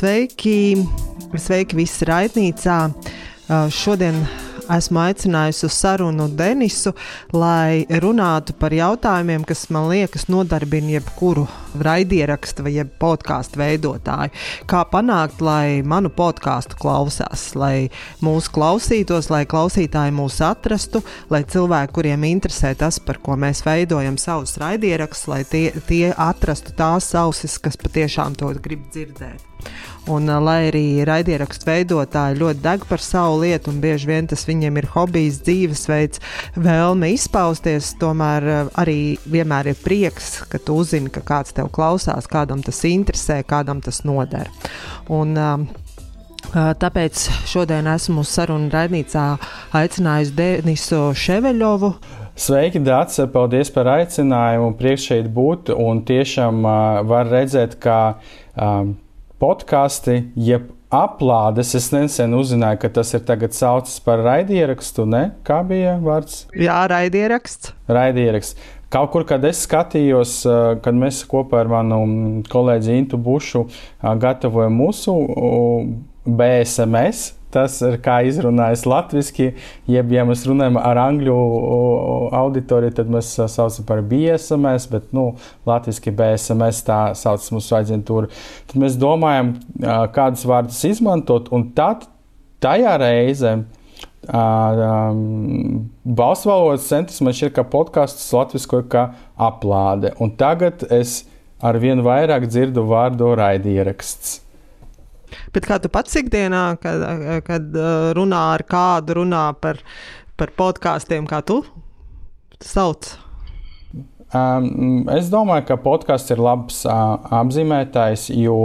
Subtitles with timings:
[0.00, 0.80] Sveiki!
[1.36, 2.76] Sveiki visi raidnīcā!
[3.76, 4.16] Šodien
[4.72, 6.94] esmu aicinājusi uz sarunu Denisu,
[7.36, 11.44] lai runātu par jautājumiem, kas man liekas nodarbina jebkuru
[11.74, 14.34] raidierakstu vai podkāstu veidotāju.
[14.70, 17.90] Kā panākt, lai manu podkāstu klausās, lai
[18.24, 24.18] mūsu klausītos, lai klausītāji mūs atrastu, lai cilvēki, kuriem interesē tas, par ko mēs veidojam
[24.20, 29.50] savus raidierakstus, lai tie, tie atrastu tās ausis, kas patiešām to grib dzirdēt.
[30.08, 34.80] Un, lai arī raidierakstu veidotāji ļoti deg par savu lietu, un bieži vien tas viņiem
[34.80, 36.22] ir hobijs, dzīvesveids,
[36.56, 38.48] vēlme izpausties, tomēr
[38.80, 43.84] arī vienmēr ir prieks, ka tu uzzini, ka kāds tev klausās, kādam tas interesē, kādam
[43.84, 44.50] tas noder.
[45.12, 45.36] Un,
[46.50, 49.24] Tāpēc šodien esmu sarunu raidnīcā
[49.76, 51.92] aicinājusi Denisu Ševeļovu.
[52.40, 53.20] Sveiki, Dārts!
[53.30, 54.72] Paldies par aicinājumu.
[54.78, 55.70] Prieks šeit būt.
[55.76, 57.98] Un tiešām uh, var redzēt, ka
[58.56, 58.94] um,
[59.42, 61.74] podkāsti, jeb aplādes.
[61.78, 65.06] Es nesen uzzināju, ka tas ir tagad saucams par raidierakstu.
[65.06, 65.22] Ne?
[65.46, 66.46] Kā bija vārds?
[66.56, 67.74] Jā, raidieraksts.
[67.92, 68.58] Raidieraksts.
[68.90, 70.40] Kaut kur, kad es skatījos,
[70.82, 72.00] kad mēs kopā ar manu
[72.50, 73.68] kolēģi Intu Bušu
[74.02, 75.14] gatavojam mūsu
[76.26, 79.52] BSMS, tas ir kā izrunājas latviešu,
[79.90, 81.38] jeb, ja mēs runājam ar angļu
[82.40, 85.28] auditoriju, tad mēs saucam par BSMS, bet nu,
[85.70, 88.30] latviešu BSMS tā sauc mūsu aģentūra.
[88.70, 89.54] Tad mēs domājam,
[90.18, 92.10] kādus vārdus izmantot, un tad
[92.62, 93.60] tajā reizē.
[96.10, 99.06] Balsts valodas centrs man šķiet, ka podkāsts latviešu kā
[99.40, 100.12] aplāde.
[100.20, 101.24] Un tagad es
[101.60, 104.40] ar vien vairāk dzirdu vārdu raidieraksts.
[105.54, 107.02] Bet kā tu pats ikdienā, kad,
[107.46, 107.80] kad
[108.18, 109.80] runā ar kādu, runā par,
[110.36, 111.62] par podkāstiem, kā tu
[112.60, 113.29] sauc?
[114.30, 118.58] Es domāju, ka podkāsts ir labs apzīmētājs, jo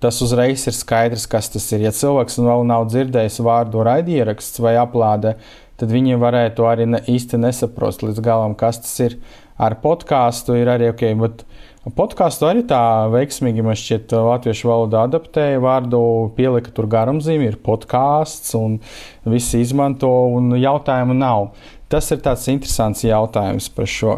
[0.00, 1.84] tas uzreiz ir skaidrs, kas tas ir.
[1.84, 5.34] Ja cilvēks vēl nav dzirdējis vārdu raidieraksts vai aplāde,
[5.76, 9.18] tad viņi varētu arī ne, īsti nesaprast līdz galam, kas tas ir.
[9.60, 11.44] Ar podkāstu ir arī ok, bet
[11.84, 15.98] Podkāstu arī tā veiksmīgi man šķiet, latviešu valodā adaptēja vārdu,
[16.32, 18.78] pielika tur garumzīmi, ir podkāsts, un
[19.28, 21.50] visi izmanto, un jautājumu nav.
[21.94, 24.16] Tas ir tāds interesants jautājums par šo.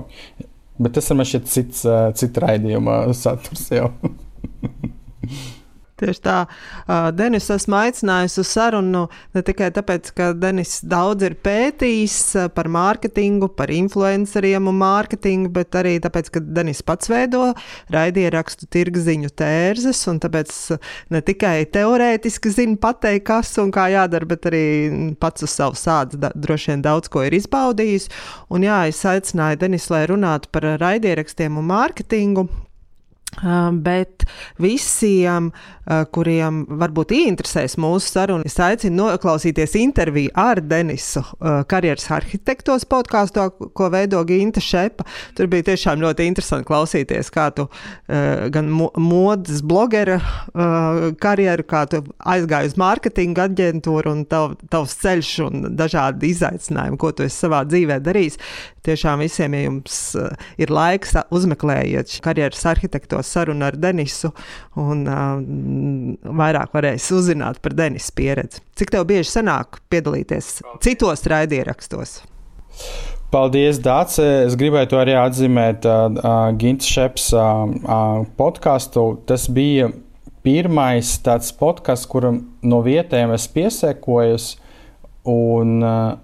[0.81, 1.83] Bet tas ir man šķiet cits,
[2.17, 3.91] cits raidījuma saturs jau.
[5.97, 11.39] Tieši tā, uh, Denis esmu aicinājusi uz sarunu ne tikai tāpēc, ka Denis daudz ir
[11.41, 12.19] pētījis
[12.53, 17.47] par mārketingu, par influenceriem un mārketingu, bet arī tāpēc, ka Denis pats veido
[17.95, 20.53] raidierakstu tirgziņu tērzes, un tāpēc
[21.17, 24.67] ne tikai teorētiski zina pateikt, kas un kā jādara, bet arī
[25.21, 28.11] pats uz savu sādu droši vien daudz ko ir izbaudījis.
[28.53, 32.49] Un jā, es aicināju Denis, lai runātu par raidierakstiem un mārketingu.
[33.37, 34.23] Bet
[34.63, 35.51] visiem,
[36.15, 41.21] kuriem varbūt ieinteresēs mūsu saruna, es aicinu noklausīties interviju ar Denisu
[41.69, 45.05] karjeras arhitektos podkāstā, ko veido Ginta Šepa.
[45.37, 47.67] Tur bija tiešām ļoti interesanti klausīties, kā tu
[48.09, 50.17] gan modes blogera
[51.21, 57.13] karjeru, kā tu aizgāji uz mārketinga aģentūru un tav, tavs ceļš un dažādi izaicinājumi, ko
[57.13, 58.41] tu esi savā dzīvē darījis.
[58.87, 59.97] Tiešām visiem, ja jums
[60.63, 62.63] ir laiks, uzmeklējiet karjeras
[63.17, 64.33] arhitektos sarunu ar Denisu
[64.77, 65.41] un uh,
[66.37, 68.61] vairāk varēs uzzināt par Denisa pieredzi.
[68.77, 72.23] Cik tev bieži sanāk piedalīties citos raidierakstos?
[73.31, 74.19] Paldies, Dārts.
[74.21, 79.19] Es gribētu arī atzīmēt uh, uh, Gins Šeps uh, uh, podkāstu.
[79.27, 79.91] Tas bija
[80.47, 84.55] pirmais tāds podkāsts, kuram no vietējiem es piesēkojos.
[85.27, 86.15] Un, uh,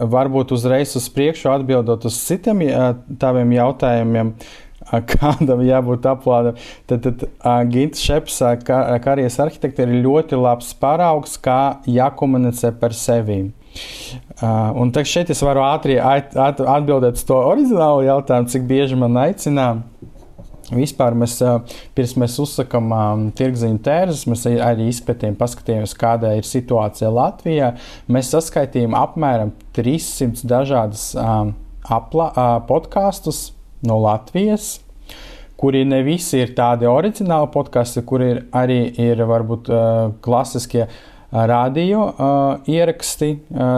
[0.00, 2.62] varbūt uzreiz uz priekšu atbildot uz citiem
[3.20, 4.34] taviem jautājumiem.
[4.96, 6.56] Uh, kādam jābūt aplādam.
[6.90, 12.96] Tad, tad uh, Gins Šeps, kā, karjeras arhitekta, ir ļoti labs paraugs, kā jākomunicē par
[12.96, 13.44] sevi.
[14.42, 18.98] Uh, un šeit es varu ātri at, at, atbildēt uz to oriģinālu jautājumu, cik bieži
[18.98, 19.68] man aicinā.
[20.70, 21.36] Vispār mēs,
[21.98, 27.72] pirms mēs uzsakām um, tirgziņu tērzes, mēs arī izpētījām, paskatījāmies, kāda ir situācija Latvijā.
[28.10, 31.56] Mēs saskaitījām apmēram 300 dažādas um,
[31.90, 33.48] apla, uh, podkāstus,
[33.86, 34.78] no Latvijas,
[35.60, 40.86] kuri ne visi ir tādi oriģināli podkāsti, kur ir arī ir varbūt uh, klasiskie
[41.30, 43.28] radio uh, ieraksti,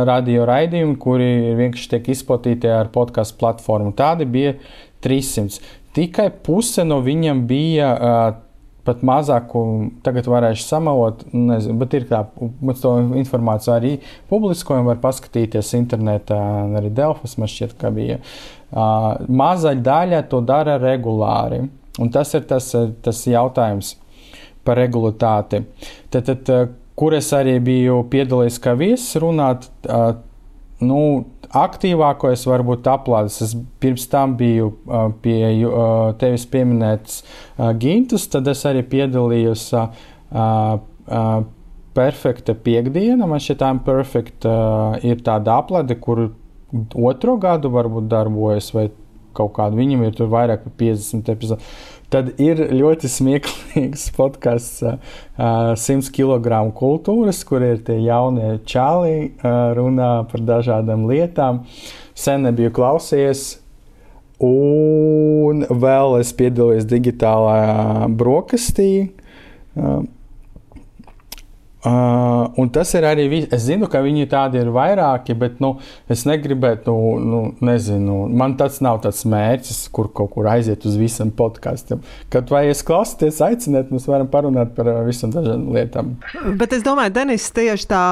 [0.09, 3.93] radio raidījumi, kuri vienkārši tiek izplatīti ar podkāstu platformu.
[3.99, 4.55] Tādi bija
[5.05, 5.61] 300.
[5.93, 8.23] Tikai puse no viņiem bija uh,
[8.87, 9.63] pat mazāku,
[10.07, 12.25] tagad varēšu samalot, nezinu, bet ir tā,
[12.65, 13.93] mēs to informāciju arī
[14.31, 16.41] publiskojam, var paskatīties internetā,
[16.81, 18.19] arī Delfas man šķiet, ka bija.
[18.73, 21.63] Uh, maza daļa to dara regulāri,
[22.01, 22.73] un tas ir tas,
[23.05, 23.97] tas jautājums.
[24.65, 25.65] par regulātāti.
[26.11, 29.69] Tad, tad, kur es arī biju piedalījies kā viesis runāt,
[30.83, 31.01] nu,
[31.53, 33.41] aktīvākais varbūt aplādes.
[33.45, 34.71] Es pirms tam biju
[35.25, 35.41] pie
[36.21, 37.23] tevis pieminēts
[37.83, 39.69] Gintus, tad es arī piedalījos
[41.93, 43.29] perfekta piekdiena.
[43.29, 44.57] Man šķiet, tā perfekta
[45.05, 46.31] ir tāda aplade, kur
[46.97, 48.89] otro gadu varbūt darbojas, vai
[49.37, 51.69] kaut kādu viņam ir tur vairāk par 50 epizodēm.
[52.13, 54.99] Tad ir ļoti smieklīgs podkāsts uh,
[55.81, 61.65] 100 kg kultūras, kur ir tie jaunie čāli, uh, runā par dažādām lietām.
[62.13, 63.63] Sen nebiju klausies,
[64.45, 68.91] un vēl es piedalījos digitālajā brokastī.
[69.73, 70.03] Uh,
[71.83, 73.25] Uh, un tas ir arī.
[73.51, 75.73] Es zinu, ka viņi tādi ir vairāki, bet nu,
[76.11, 80.95] es negribētu, nu, nu, nezinu, man tāds nav tāds mērķis, kur kaut kur aiziet uz
[81.01, 82.05] visam podkāstam.
[82.31, 86.15] Kad vai es klausāties, aiciniet, mēs varam parunāt par visam dažādām lietām.
[86.61, 88.05] Bet es domāju, Denis, tieši tā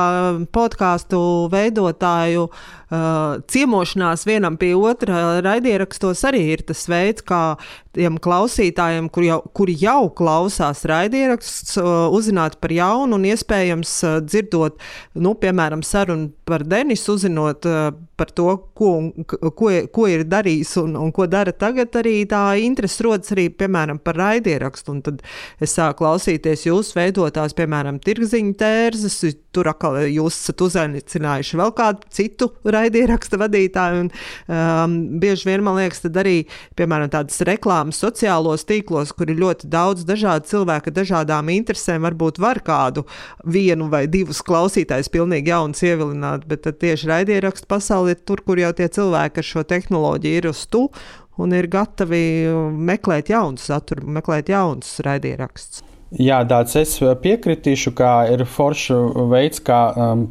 [0.51, 1.23] podkāstu
[1.55, 7.57] veidotāju uh, uh, ciemošanās vienam pie otra raidierakstos arī ir tas veids, kā
[7.97, 14.19] tiem klausītājiem, kur jau, kuri jau klausās raidierakstus, uh, uzzināt par jaunu un iespējams uh,
[14.27, 14.79] dzirdot,
[15.19, 17.91] nu, piemēram, sarunu par Denisu, uzzinot uh,
[18.21, 18.91] par to, ko,
[19.57, 24.03] ko, ko ir darījis un, un ko dara tagad, arī tā interese rodas arī, piemēram,
[24.05, 24.93] par raidierakstu.
[24.93, 25.23] Un tad
[25.63, 29.17] es sāku klausīties jūsu veidotās, piemēram, tirgziņu tērzes,
[29.55, 34.05] tur atkal jūs esat uzaicinājuši vēl kādu citu raidierakstu vadītāji.
[34.05, 34.11] Un,
[34.53, 36.37] um, bieži vien man liekas, tad arī,
[36.79, 42.61] piemēram, tādas reklāmas sociālos tīklos, kur ir ļoti daudz dažādu cilvēku dažādām interesēm, varbūt var
[42.67, 43.07] kādu
[43.49, 47.71] vienu vai divus klausītājus pilnīgi jaunus ievilināt, bet tieši raidierakstu
[48.11, 50.91] pasauli ir tur, kur jau tie cilvēki ar šo tehnoloģiju ir uz tu
[51.39, 55.83] un ir gatavi meklēt jaunu saturu, meklēt jaunus raidierakstus.
[56.19, 58.91] Jā, tāds es piekritīšu, ka ir foršs
[59.31, 60.27] veids, kā um,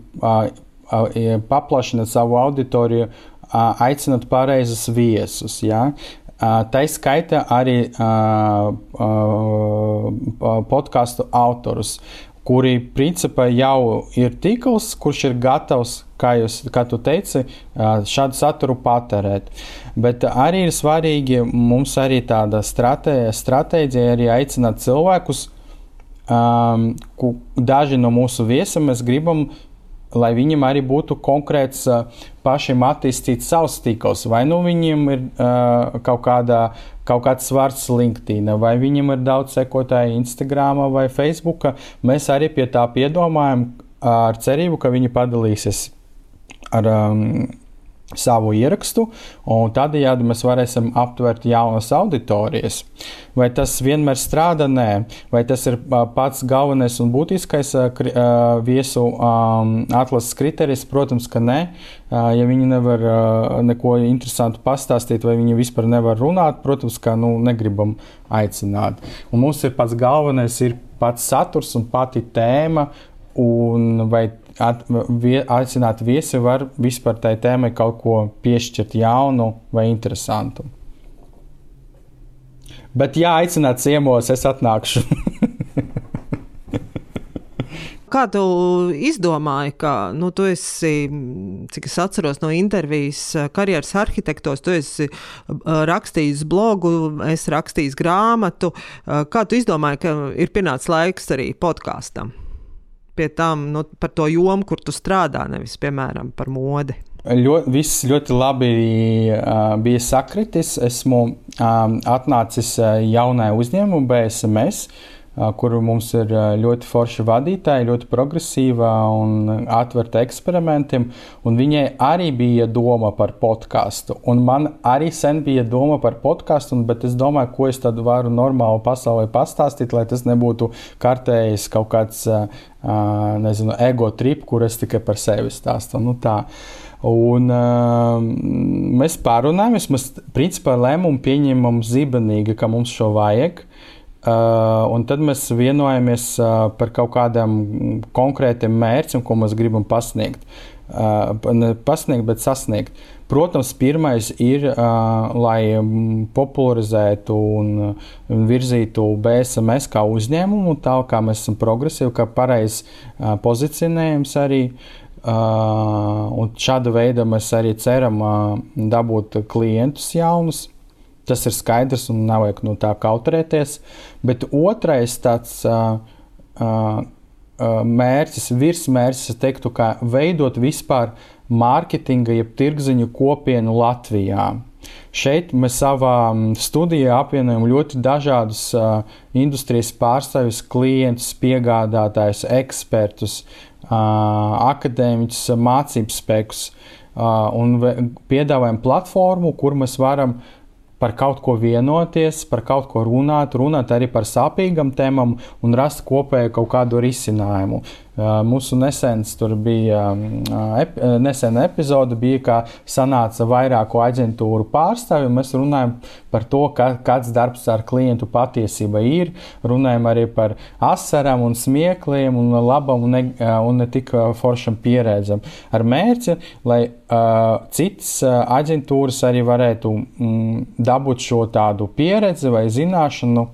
[1.47, 3.07] paplašināt savu auditoriju,
[3.79, 5.61] aicinot pareizus viesus.
[5.63, 5.93] Ja?
[6.39, 7.89] Tā skaita arī
[10.69, 11.99] podkāstu autorus,
[12.47, 17.43] kuri principā jau ir tīkls, kurš ir gatavs, kā, jūs, kā tu teici,
[17.75, 19.51] šādu saturu patērēt.
[19.99, 25.47] Bet arī ir svarīgi mums arī tāda stratēģija, arī aicināt cilvēkus.
[26.29, 26.91] Um,
[27.57, 29.47] daži no mūsu viesiem mēs gribam
[30.15, 31.85] lai viņam arī būtu konkrēts
[32.45, 34.25] pašiem attīstīts savs tīkls.
[34.31, 36.61] Vai nu viņiem ir uh, kaut, kādā,
[37.07, 41.69] kaut kāds vārds LinkedIn, vai viņam ir daudz sekotāju Instagram vai Facebook.
[42.05, 43.71] Mēs arī pie tā piedomājam
[44.01, 45.89] ar cerību, ka viņi padalīsies
[46.75, 47.23] ar um,
[48.17, 49.03] savu ierakstu,
[49.45, 52.81] un tādējādi mēs varēsim aptvert jaunas auditorijas.
[53.37, 54.65] Vai tas vienmēr strādā?
[54.69, 55.77] Nē, vai tas ir
[56.15, 57.75] pats galvenais un būtiskais
[58.65, 60.87] viesu atlases kriterijs?
[60.89, 61.59] Protams, ka nē.
[62.09, 63.05] Ja viņi nevar
[63.67, 67.93] neko interesantu pastāstīt, vai viņi vispār nevar runāt, protams, ka nu, negribam
[68.33, 68.97] aicināt.
[69.29, 72.89] Un mums ir pats galvenais, ir pats saturs un pati tēma,
[73.39, 74.25] un vai
[74.59, 74.83] at,
[75.23, 80.67] vie, aicināt viesi var vispār tai tēmai kaut ko piešķirt jaunu vai interesantu.
[82.93, 85.03] Bet, ja aicināt ciemos, es atnākšu.
[88.09, 88.41] Kā tu
[88.89, 91.05] izdomāji, ka nu, tu esi,
[91.69, 93.21] cik es atceros no intervijas
[93.53, 95.05] karjeras arhitektos, tu esi
[95.91, 96.91] rakstījis blogu,
[97.29, 98.73] es rakstījis grāmatu.
[99.05, 102.33] Kā tu izdomāji, ka ir pienācis laiks arī podkāstam?
[103.19, 106.95] Pie tam nu, par to jomu, kur tu strādā, nevis, piemēram, par modi.
[107.19, 108.73] Ļoti, viss ļoti labi
[109.35, 110.77] uh, bija sakritis.
[110.79, 114.87] Esmu um, atnācis jaunai uzņēmumai, BSMS.
[114.87, 115.18] Uh,
[115.59, 121.09] kur mums ir ļoti forša vadītāja, ļoti progresīva un atvērta eksperimentiem.
[121.45, 124.17] Viņai arī bija doma par podkāstu.
[124.39, 128.83] Man arī sen bija doma par podkāstu, bet es domāju, ko es tad varu normāli
[128.83, 132.25] pasaulē pastāstīt, lai tas nebūtu kārtējis kaut kāds
[133.43, 136.01] nezinu, ego trip, kur es tikai par sevi stāstu.
[136.03, 136.41] Nu, tā.
[136.99, 138.17] Un, uh,
[138.99, 143.61] mēs pārunājām, mēs principā lēmumu pieņemam zibenīgi, ka mums šo vajag.
[143.63, 143.98] Uh,
[144.93, 150.43] un tad mēs vienojamies uh, par kaut kādiem konkrētiem mērķiem, ko mēs gribam pasniegt.
[150.89, 152.95] Uh, ne pasniegt, bet sasniegt.
[153.29, 155.77] Protams, pirmais ir, uh, lai
[156.33, 157.69] popularizētu un,
[158.49, 164.63] virzītu BSMS kā uzņēmumu, tā kā mēs esam progresīvi, kā pareizs uh, pozicionējums arī.
[165.19, 168.57] Uh, un šāda veida mēs arī ceram uh,
[168.89, 170.69] dabūt klientus jaunus.
[171.29, 173.79] Tas ir skaidrs un nav vajag no tā kautrēties.
[174.25, 175.99] Bet otrais tāds uh,
[176.59, 177.03] uh,
[177.59, 181.13] mērķis, virsmērķis, es teiktu, kā veidot vispār
[181.49, 184.51] mārketinga, jeb tirgziņu kopienu Latvijā.
[185.11, 189.01] Šeit mēs savā studijā apvienojam ļoti dažādus uh,
[189.37, 193.89] industrijas pārstāvjus, klientus, piegādātājus, ekspertus, uh,
[194.69, 200.39] akadēmiķus, mācību spēkus uh, un piedāvājam platformu, kur mēs varam
[200.99, 206.03] par kaut ko vienoties, par kaut ko runāt, runāt arī par sāpīgām tēmām un rast
[206.07, 207.81] kopēju kaut kādu risinājumu.
[208.19, 210.01] Mūsu nesens tur bija
[210.81, 212.57] ep, nesena epizode, bija, kā
[212.89, 215.31] sanāca vairāku aģentūru pārstāvju.
[215.33, 215.95] Mēs runājam
[216.33, 219.31] par to, ka, kāds darbs ar klientu patiesība ir.
[219.63, 225.43] Runājam arī par asarām un smiekliem un labam un ne, un ne tik foršam pieredzam.
[225.71, 233.47] Ar mērķi, lai uh, citas aģentūras arī varētu mm, dabūt šo tādu pieredzi vai zināšanu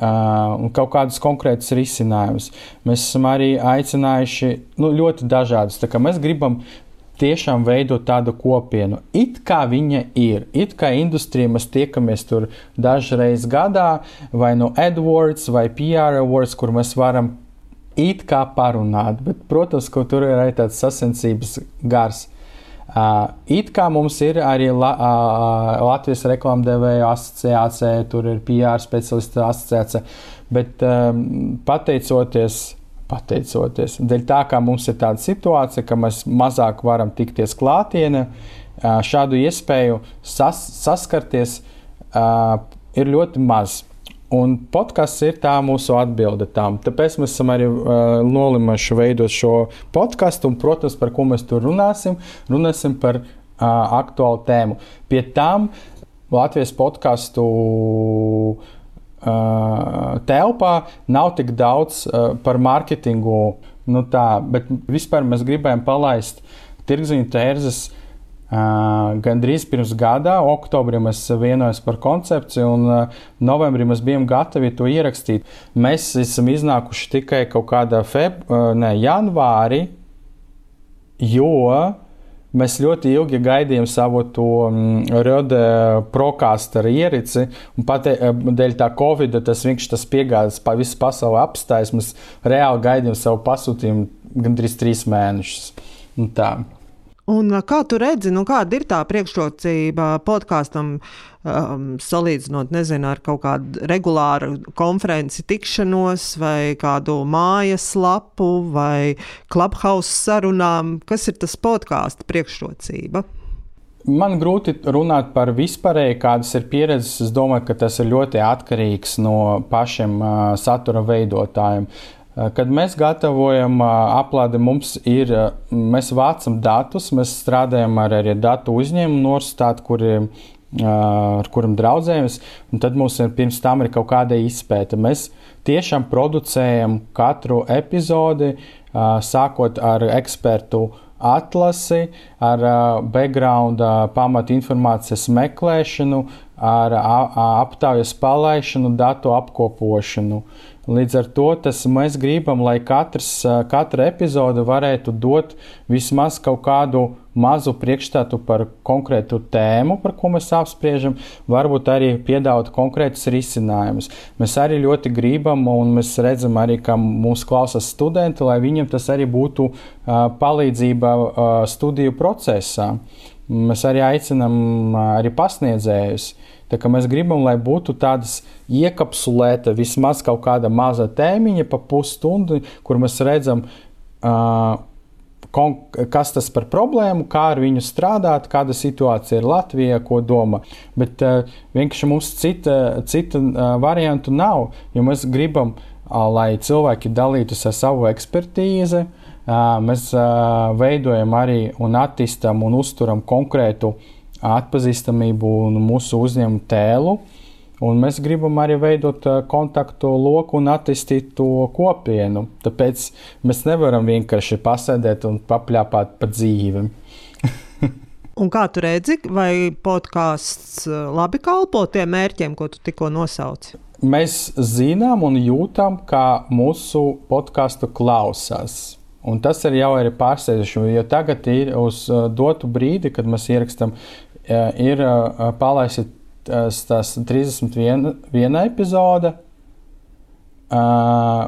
[0.00, 2.50] un kaut kādus konkrētus risinājumus.
[2.86, 4.50] Mēs esam arī aicinājuši
[4.82, 5.80] nu, ļoti dažādus.
[5.96, 6.60] Mēs gribam
[7.20, 9.00] tiešām veidot tādu kopienu.
[9.16, 15.48] It kā viņa ir, it kā industrijā mēs tiekamies tur dažreiz gadā, vai no AdWords
[15.52, 17.34] vai PR Awards, kur mēs varam
[17.96, 22.26] it kā parunāt, bet, protams, ka tur ir arī tāds sasensības gars.
[22.86, 29.42] Uh, it kā mums ir arī La, uh, Latvijas reklāmdevēja asociācija, tur ir PR speciālistu
[29.42, 30.04] asociācija,
[30.54, 31.24] bet um,
[31.66, 32.60] pateicoties,
[33.10, 39.02] pateicoties, dēļ tā, ka mums ir tāda situācija, ka mēs mazāk varam tikties klātienē, uh,
[39.02, 41.58] šādu iespēju sas, saskarties
[42.14, 42.62] uh,
[42.94, 43.80] ir ļoti maz.
[44.34, 46.80] Un podkāsts ir tā mūsu atbilde tam.
[46.82, 51.62] Tāpēc mēs esam arī uh, nolimuši veidot šo podkāstu, un, protams, par ko mēs tur
[51.62, 52.16] runāsim,
[52.50, 53.28] runāsim par uh,
[54.00, 54.78] aktuālu tēmu.
[55.06, 55.68] Pie tam
[56.34, 58.66] Latvijas podkāstu uh,
[60.26, 60.74] telpā
[61.06, 63.40] nav tik daudz uh, par mārketingu,
[63.86, 66.42] nu tā, bet vispār mēs gribējām palaist
[66.90, 67.84] tirgziņu tērzes
[68.56, 74.24] Uh, Gan drīz pirms gada, oktobrī mēs vienojāmies par koncepciju, un uh, novembrī mēs bijām
[74.28, 75.44] gatavi to ierakstīt.
[75.76, 79.82] Mēs esam iznākuši tikai kaut kādā feb, uh, ne, janvārī,
[81.20, 81.50] jo
[82.56, 84.80] mēs ļoti ilgi gaidījām savu to um,
[85.26, 85.60] Rode
[86.14, 91.92] prokāstu ierici, un pat dēļ tā Covid tas vienkārši tas piegādes pa visu pasauli apstājas.
[91.92, 92.14] Mēs
[92.46, 94.08] reāli gaidījām savu pasūtījumu
[94.48, 95.70] gandrīz trīs mēnešus.
[96.16, 96.54] Un tā.
[97.26, 100.92] Un kā tu redzi, nu, kāda ir tā priekšrocība podkāstam,
[101.42, 109.16] um, salīdzinot nezinu, ar kaut kādu regulāru konferenci, tikšanos, vai kādu mājas lapu, vai
[109.50, 111.00] clubhouse sarunām?
[111.02, 113.24] Kas ir tas podkāstu priekšrocība?
[114.06, 117.24] Man grūti runāt par vispārēju, kādas ir pieredzes.
[117.24, 121.88] Es domāju, ka tas ir ļoti atkarīgs no pašiem uh, satura veidotājiem.
[122.36, 128.12] Eh, kad mēs gatavojam eh, aplādi, mums ir, eh, mēs vācam datus, mēs strādājam ar,
[128.18, 130.30] ar datu uzņēmumu universitāti, kuriem
[130.76, 132.34] ar kuriem draudzējamies,
[132.74, 134.98] un tad mums ir pirms tam ir kaut kāda izpēta.
[135.00, 135.28] Mēs
[135.64, 138.50] tiešām producējam katru epizodi,
[138.92, 140.82] sākot ar ekspertu
[141.22, 142.10] atlasi,
[142.42, 142.66] ar
[143.14, 143.80] background
[144.18, 146.20] pamatu informācijas meklēšanu,
[146.58, 146.98] ar
[147.62, 150.42] aptaujas palaišanu, datu apkopošanu.
[150.86, 153.40] Līdz ar to tas, mēs gribam, lai katrs,
[153.70, 155.56] katra epizode varētu dot
[155.90, 161.18] vismaz kaut kādu mazu priekšstatu par konkrētu tēmu, par ko mēs apspriežam,
[161.50, 164.12] varbūt arī piedāvāt konkrētus risinājumus.
[164.38, 169.10] Mēs arī ļoti gribam, un mēs redzam arī, ka mūs klausās studenti, lai viņiem tas
[169.10, 172.92] arī būtu uh, palīdzība uh, studiju procesā.
[173.50, 174.54] Mēs arī aicinām
[174.94, 176.30] uh, arī pasniedzējus.
[176.30, 181.78] Uh, Tā kā mēs gribam, lai būtu tādas iekapsulēta vismaz kaut kāda maza tēmiņa, pa
[181.78, 183.62] pusstundu, kur mēs redzam,
[184.26, 184.80] uh,
[186.10, 190.64] kas tas par problēmu, kā ar viņu strādāt, kāda situācija ir Latvijā, ko domā.
[190.98, 191.46] Bet uh,
[191.76, 192.74] vienkārši mums cita,
[193.06, 199.06] cita uh, variantu nav, jo mēs gribam, uh, lai cilvēki dalītos ar savu ekspertīzi.
[199.46, 204.12] Uh, mēs uh, veidojam arī un attīstam un uzturam konkrētu uh,
[204.46, 207.16] atpazīstamību un mūsu uzņēmumu tēlu.
[207.84, 212.46] Un mēs gribam arī veidot kontaktu loku un attīstīt to kopienu.
[212.64, 213.10] Tāpēc
[213.44, 216.86] mēs nevaram vienkārši pasēdēt un papļāpāt pa dzīvi.
[218.40, 223.76] un kā tu redzi, vai podkāsts labi kalpo tiem mērķiem, ko tu tikko nosauci?
[224.04, 228.96] Mēs zinām un jūtam, kā mūsu podkāstu klausās.
[229.26, 232.04] Un tas ir jau ir pārsteidzoši, jo tagad ir uz
[232.38, 233.96] dotu brīdi, kad mēs ierakstām
[234.48, 235.02] ir
[235.60, 236.06] palaista
[236.46, 239.34] tās 31 epizode.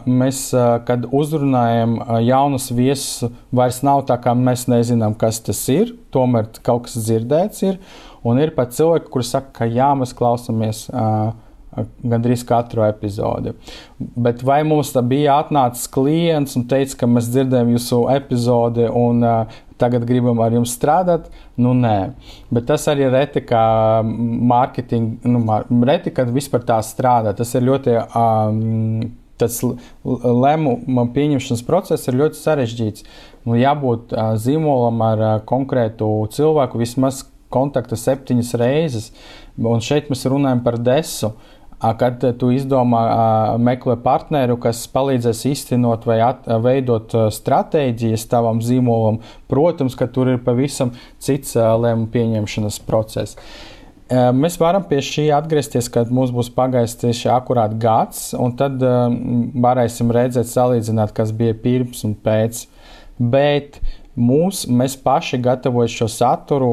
[0.07, 0.41] mēs,
[0.87, 5.97] kad uzrunājam jaunus viesus, vairs nav tā, kā mēs nezinām, kas tas ir.
[6.15, 7.81] Tomēr kaut kas dzirdēts ir.
[8.23, 10.87] Un ir pat cilvēki, kuriem saka, ka jā, mēs klausāmies
[12.03, 13.55] gandrīz katru epizodi.
[13.99, 19.23] Bet vai mums bija atnācis klients un teica, ka mēs dzirdējam jūsu epizodi un
[19.79, 21.29] tagad gribam ar jums strādāt?
[21.59, 22.13] Nu, nē,
[22.55, 23.63] bet tas arī ir reti, kā
[24.03, 27.35] mārketinga, nu, reti, kad vispār tā strādā.
[27.39, 27.97] Tas ir ļoti.
[28.19, 29.09] Um,
[29.39, 29.61] tas
[30.03, 33.05] lēmuma pieņemšanas process ir ļoti sarežģīts.
[33.47, 39.13] Nu, jābūt uh, zīmolam ar uh, konkrētu cilvēku vismaz kontakta septiņas reizes,
[39.57, 41.33] un šeit mēs runājam par desu.
[41.79, 43.01] Kad tu izdomā,
[43.63, 50.41] meklē partneru, kas palīdzēs īstenot vai at, veidot stratēģijas tavam zīmolam, protams, ka tur ir
[50.43, 50.91] pavisam
[51.23, 53.39] cits lēmumu pieņemšanas process.
[54.09, 60.11] Mēs varam pie šī atgriezties, kad mums būs pagājis tieši akurāt gads, un tad varēsim
[60.17, 62.65] redzēt, salīdzināt, kas bija pirms un pēc.
[63.19, 63.79] Bet
[64.19, 66.71] mūs, mēs paši gatavojam šo saturu,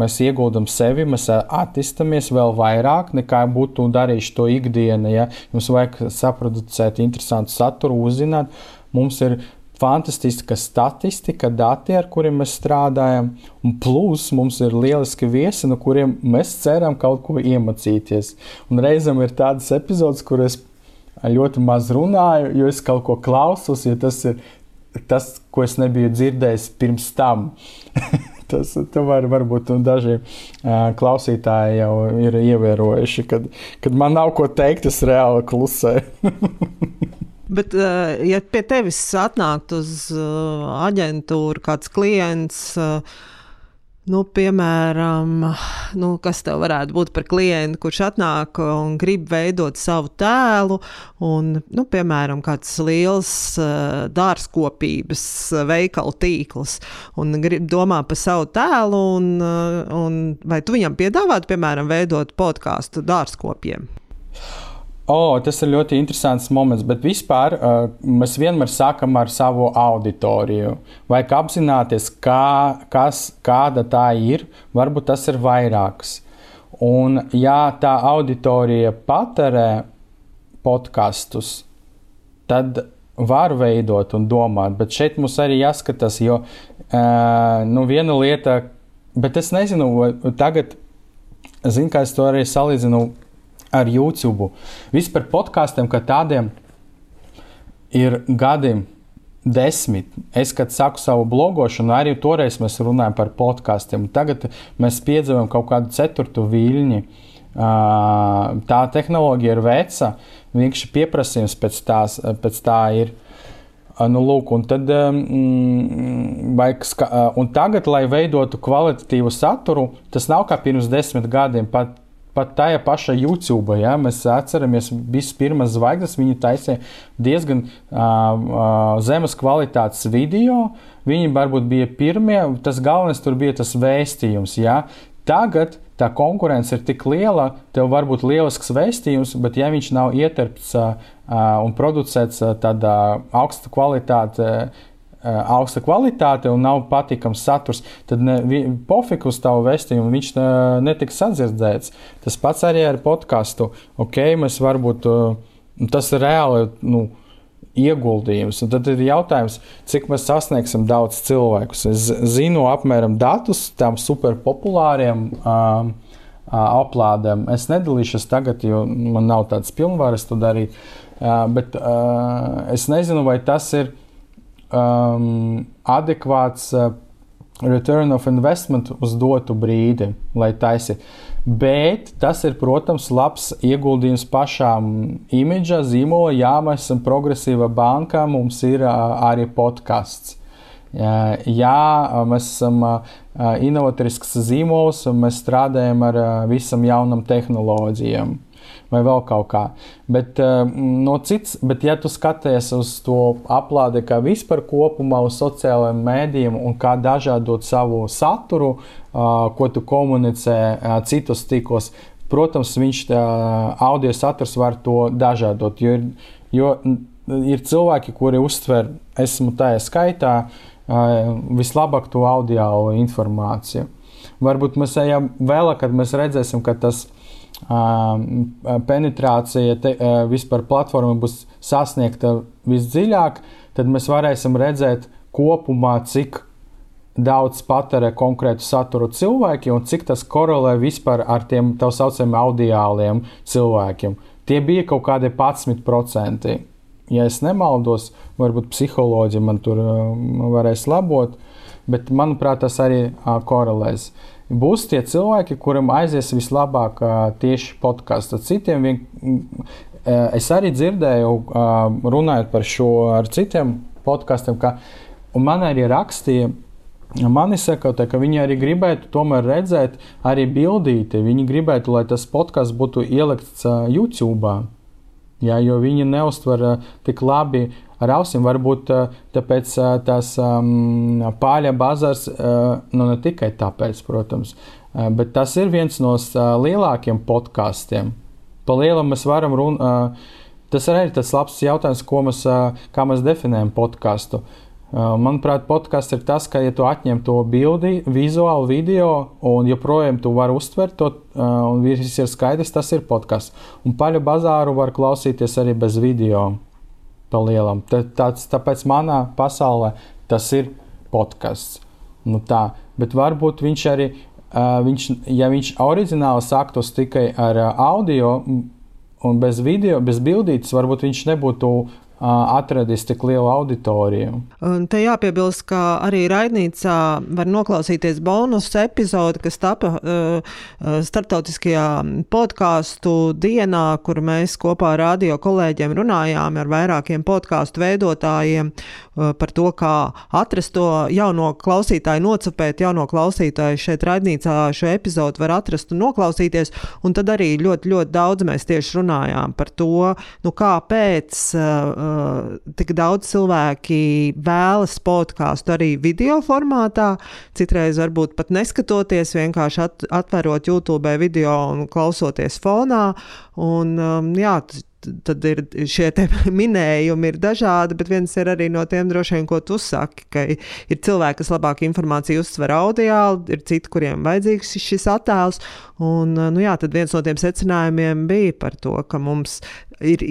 [0.00, 5.12] mēs ieguldam sevi, mēs attīstāmies vēl vairāk nekā būtu darījuši to ikdienā.
[5.12, 5.28] Ja?
[5.52, 8.52] Jums vajag saproducēt interesantu saturu, uzzināt.
[8.94, 9.38] Mums ir
[9.80, 13.32] fantastiska statistika, dati, ar kuriem mēs strādājam,
[13.66, 18.34] un plus mums ir lieliski viesi, no kuriem mēs ceram kaut ko iemācīties.
[18.70, 20.60] Un reizēm ir tādas epizodes, kur es
[21.24, 24.38] ļoti maz runāju, jo es kaut ko klausos, jo tas ir
[25.10, 27.50] tas, ko es nebiju dzirdējis pirms tam.
[28.50, 33.46] tas var, varbūt daži uh, klausītāji jau ir ievērojuši, kad,
[33.84, 36.34] kad man nav ko teikt, es reāli klusēju.
[37.54, 43.00] Bet, uh, ja pie tevis atnākt uz uh, aģentūru kāds klients, uh,
[44.10, 45.46] nu, piemēram,
[46.00, 50.78] nu, kas tev varētu būt par klientu, kurš atnāk un grib veidot savu tēlu,
[51.24, 55.24] un, nu, piemēram, kāds liels uh, dārzkopības
[55.70, 56.78] veikalu tīkls,
[57.20, 62.36] un grib domā par savu tēlu, un, uh, un vai tu viņam piedāvātu, piemēram, veidot
[62.36, 63.88] podkāstu dārzkopiem?
[65.04, 67.72] Oh, tas ir ļoti interesants moments, bet vispār uh,
[68.08, 70.78] mēs vienmēr sākam ar savu auditoriju.
[71.12, 74.46] Vajag apzināties, kā, kas, kāda tā ir.
[74.72, 76.22] Varbūt tas ir vairāks.
[76.80, 79.84] Un, ja tā auditorija patērē
[80.64, 81.50] podkastus,
[82.48, 82.80] tad
[83.20, 88.56] var veidot un domāt, bet šeit mums arī jāskatās, jo uh, nu, viena lieta,
[89.12, 89.92] bet es nezinu,
[90.40, 90.72] tagad,
[91.60, 93.02] zinu, kā es to arī salīdzinu
[93.74, 94.52] ar YouTube.
[94.94, 96.50] Vispār podkāstiem, kā tādiem,
[97.94, 98.76] ir gadi
[99.44, 100.08] desmit.
[100.32, 104.08] Es, kad saku savu blogošanu, arī toreiz mēs runājam par podkāstiem.
[104.12, 104.48] Tagad
[104.80, 107.02] mēs piedzīvojam kaut kādu ceturto viļņu.
[107.54, 110.14] Tā tehnoloģija ir veca,
[110.56, 113.12] vienkārši pieprasījums pēc, tās, pēc tā ir.
[114.10, 116.86] Nu, lūk, un, tad, mm, vajag,
[117.38, 121.68] un tagad, lai veidotu kvalitatīvu saturu, tas nav kā pirms desmit gadiem.
[121.70, 121.92] Pat
[122.34, 126.80] pat tajā pašā YouTube, ja mēs atceramies, visas pirmās zvaigznes, viņi taisīja
[127.22, 130.74] diezgan uh, uh, zemes kvalitātes video.
[131.08, 134.56] Viņi varbūt bija pirmie, tas galvenais tur bija tas vēstījums.
[134.58, 134.84] Ja?
[135.28, 140.16] Tagad tā konkurence ir tik liela, tev var būt lielisks vēstījums, bet ja viņš nav
[140.18, 140.96] ieterpts uh,
[141.64, 142.96] un producēts uh, tādā
[143.30, 144.90] augsta kvalitāte, uh,
[145.24, 148.22] augsta kvalitāte un nav patīkams saturs, tad
[148.88, 150.52] pofika uz tavu vēstījumu viņš eh,
[150.84, 151.92] netiks sadzirdēts.
[152.24, 153.70] Tas pats arī ar podkāstu.
[154.00, 155.36] Ok, mēs varbūt eh,
[155.92, 156.66] tas ir reāli.
[156.84, 157.06] Nu,
[157.74, 158.60] ieguldījums.
[158.62, 159.56] Un tad ir jautājums,
[159.90, 161.74] cik mēs sasniegsim daudz cilvēku.
[161.90, 162.06] Es
[162.36, 165.90] zinu apmēram datus tam superpopulāriem um,
[166.54, 167.48] aplādēm.
[167.50, 170.78] Es nedalīšos tagad, jo man nav tādas pilnvaras to darīt.
[171.18, 173.90] Uh, bet uh, es nezinu, vai tas ir
[174.74, 176.90] um, adekvāts uh,
[177.62, 180.98] return of investment uz dotu brīdi, lai taisi.
[181.44, 184.86] Bet tas ir, protams, labs ieguldījums pašām
[185.34, 190.38] imidža, zīmola, jā, mēs esam progresīva banka, mums ir uh, arī podkāsts.
[190.94, 193.14] Uh, jā, mēs esam uh,
[193.62, 198.36] inovatrisks zīmols, un mēs strādājam ar uh, visam jaunam tehnoloģijām
[198.92, 199.62] vai vēl kaut kā.
[200.10, 203.20] Bet, uh, no cits, bet ja tu skaties uz to
[203.52, 209.84] aplādi kā vispār kopumā uz sociālajiem mēdījiem un kā dažādot savu saturu, uh, ko tu
[209.84, 211.92] komunicē uh, citos tīklos,
[212.30, 213.24] protams, viņš tā,
[213.84, 216.06] audio saturs var to dažādot, jo ir,
[216.54, 216.76] jo
[217.28, 220.34] ir cilvēki, kuri uztver, esmu tajā skaitā,
[220.84, 223.86] vislabāk to audio informāciju.
[224.44, 227.06] Varbūt mēs ejam vēlāk, kad mēs redzēsim, ka tas
[228.88, 229.94] penetrācija te,
[230.28, 233.38] vispār platforma būs sasniegta visdziļāk,
[233.76, 236.42] tad mēs varēsim redzēt kopumā, cik
[237.14, 243.22] daudz patērē konkrētu saturu cilvēki un cik tas korelē vispār ar tiem tā saucamiem audiāliem
[243.46, 244.16] cilvēkiem.
[244.44, 246.58] Tie bija kaut kādi 11%.
[247.12, 249.80] Ja es nemaldos, varbūt psiholoģi man tur
[250.54, 251.36] varēs labot,
[251.86, 253.12] bet manuprāt, tas arī
[253.44, 254.08] korelēs.
[254.48, 257.00] Būs tie cilvēki, kuriem aizies vislabāk
[257.40, 258.36] tieši podkāsts.
[258.44, 258.98] Citiem vien,
[260.04, 261.30] es arī dzirdēju,
[262.04, 264.76] runājot par šo ar citiem podkāstiem, ka
[265.40, 266.52] man arī rakstīja
[267.14, 271.20] Mani saka, tā, ka viņi arī gribētu tomēr redzēt, arī bildīti.
[271.22, 274.56] Viņi gribētu, lai tas podkāsts būtu ielikts uh, YouTube.
[275.44, 277.68] Jā, jo viņi neustver uh, tik labi
[278.04, 278.44] ar ausīm.
[278.46, 284.54] Varbūt uh, tāpēc uh, tas um, pāļa bazars, uh, nu ne tikai tāpēc, protams,
[284.94, 286.14] bet tas ir viens no
[286.62, 288.12] lielākiem podkāstiem.
[288.64, 290.20] Pa lielam mēs varam runāt.
[290.72, 292.40] Tas arī ir tas labs jautājums, ko mēs,
[292.94, 294.40] kā mēs definējam podkāstu.
[294.94, 299.08] Manuprāt, podkāsts ir tas, ka, ja tu atņem to bildi, vizuālu video,
[299.42, 303.54] un joprojām tu vari uztvert to, un viss ir skaidrs, tas ir podkāsts.
[303.82, 306.52] Un paļu bazāru var klausīties arī bez video.
[307.34, 307.80] Pa lielam.
[307.90, 309.96] Tāds, tāpēc manā pasaulē
[310.30, 310.70] tas ir
[311.10, 311.80] podkāsts.
[312.24, 312.68] Nu tā,
[313.00, 314.06] bet varbūt viņš arī,
[314.54, 318.36] uh, viņš, ja viņš oriģināli saktos tikai ar audio
[319.24, 321.72] un bez video, bez bildītes, varbūt viņš nebūtu
[322.24, 324.38] atradis tik lielu auditoriju.
[324.64, 326.96] Un te jāpiebilst, ka arī raidnīcā
[327.36, 331.86] var noklausīties bonus epizodi, kas tapa uh, starptautiskajā
[332.32, 339.52] podkāstu dienā, kur mēs kopā ar radio kolēģiem runājām ar vairākiem podkāstu veidotājiem uh, par
[339.54, 339.94] to, kā
[340.32, 343.80] atrast to jauno klausītāju, nocapēt jauno klausītāju.
[343.84, 346.72] Šeit raidnīcā šo epizodu var atrast un noklausīties,
[347.04, 352.13] un tad arī ļoti, ļoti daudz mēs tieši runājām par to, nu kāpēc uh,
[352.78, 354.00] tik daudz cilvēki
[354.44, 357.14] vēlas podkāstu arī video formātā.
[357.58, 363.06] Citreiz varbūt pat neskatoties, vienkārši at, atverot YouTube video un klausoties fonā.
[363.60, 364.58] Un, um, jā,
[365.24, 366.10] tad ir šie
[366.60, 370.46] minējumi ir dažādi, bet viens ir arī no tiem droši vien, ko tu saki, ka
[370.54, 373.18] ir cilvēki, kas labāk informāciju uztver audio,
[373.52, 375.60] ir citi, kuriem vajadzīgs šis attēls.
[376.02, 379.60] Un, nu jā, tad viens no tiem secinājumiem bija par to, ka mums
[380.00, 380.24] ir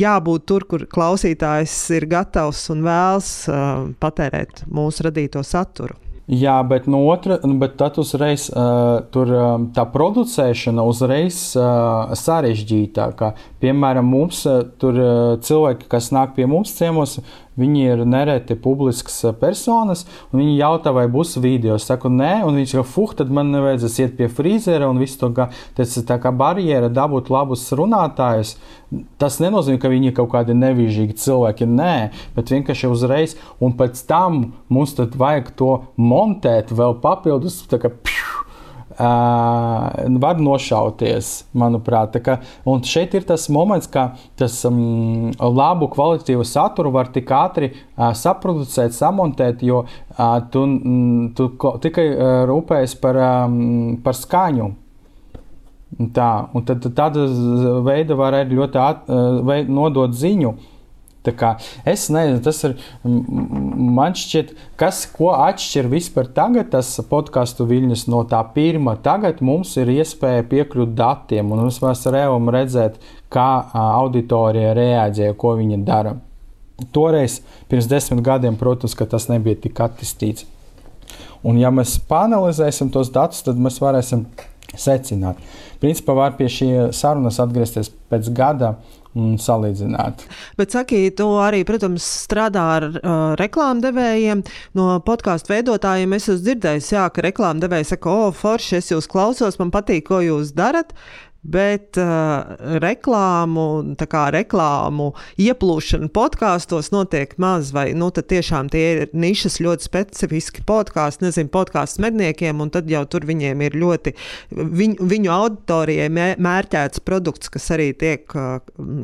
[0.00, 5.98] jābūt tur, kur klausītājs ir gatavs un vēlas uh, patērēt mūsu radīto saturu.
[6.24, 13.34] Jā, bet no otras, bet tad uzreiz uh, tur um, tā producēšana uzreiz uh, sarežģītāka.
[13.60, 15.10] Piemēram, mums uh, tur uh,
[15.44, 17.18] cilvēki, kas nāk pie mums ciemos,
[17.60, 21.76] Viņi ir nereti publisks eh, personas, un viņi jautā, vai būs video.
[21.78, 25.20] Es saku, nē, un viņš saka, fuck, tad man nevajadzēs iet pie frīzera un visu
[25.20, 28.56] to, ka tas ir tā kā barjera dabūt labus runātājus.
[29.22, 31.94] Tas nenozīmē, ka viņi ir kaut kādi nevīžīgi cilvēki, nē,
[32.34, 37.90] bet vienkārši uzreiz, un pēc tam mums tad vajag to montēt vēl papildus, tā kā
[37.94, 38.43] pju,
[38.94, 42.14] Uh, var nošauties, manuprāt.
[42.22, 42.36] Ka,
[42.70, 48.12] un šeit ir tas moments, ka tas um, labu kvalitatīvu saturu var tik ātri uh,
[48.14, 51.48] saproducēt, samontēt, jo uh, tu, mm, tu
[51.82, 54.70] tikai uh, rūpējies par, um, par skaņu.
[56.14, 57.26] Tā, un tad, tad tāda
[57.86, 60.54] veida var arī ļoti āt, uh, nodot ziņu.
[60.54, 60.73] Uh,
[61.88, 62.76] Es nezinu, tas ir.
[63.04, 68.96] Man šķiet, kas ko atšķir vispār tagad, tas podkāstu viļņas no tā pirmā.
[69.04, 73.00] Tagad mums ir iespēja piekļūt datiem, un mēs varam redzēt,
[73.32, 76.16] kā auditorija reaģē, ko viņa dara.
[76.92, 77.38] Toreiz,
[77.70, 80.48] pirms desmit gadiem, protams, tas nebija tik attīstīts.
[81.44, 84.24] Un, ja mēs panelizēsim tos datus, tad mēs varēsim
[84.80, 85.38] secināt.
[85.82, 88.74] Principā var pie šī sarunas atgriezties pēc gada
[89.18, 90.24] un salīdzināt.
[90.58, 94.44] Bet, saki, tu arī, protams, strādā ar uh, reklāmdevējiem.
[94.78, 99.60] No podkāstu veidotājiem es esmu dzirdējis, jā, ka reklāmdevēji saka, o, forši, es jūs klausos,
[99.62, 100.94] man patīk, ko jūs darat
[101.44, 109.60] bet uh, reklāmu, kā reklāmu ieplūšana podkāstos notiek maz, vai nu, tiešām tie ir nišas
[109.64, 114.14] ļoti specifiski podkāsti, nezinu, podkāstu medniekiem, un tad jau tur viņiem ir ļoti
[114.54, 116.08] viņu, viņu auditorijai
[116.40, 118.58] mērķēts produkts, kas arī tiek uh,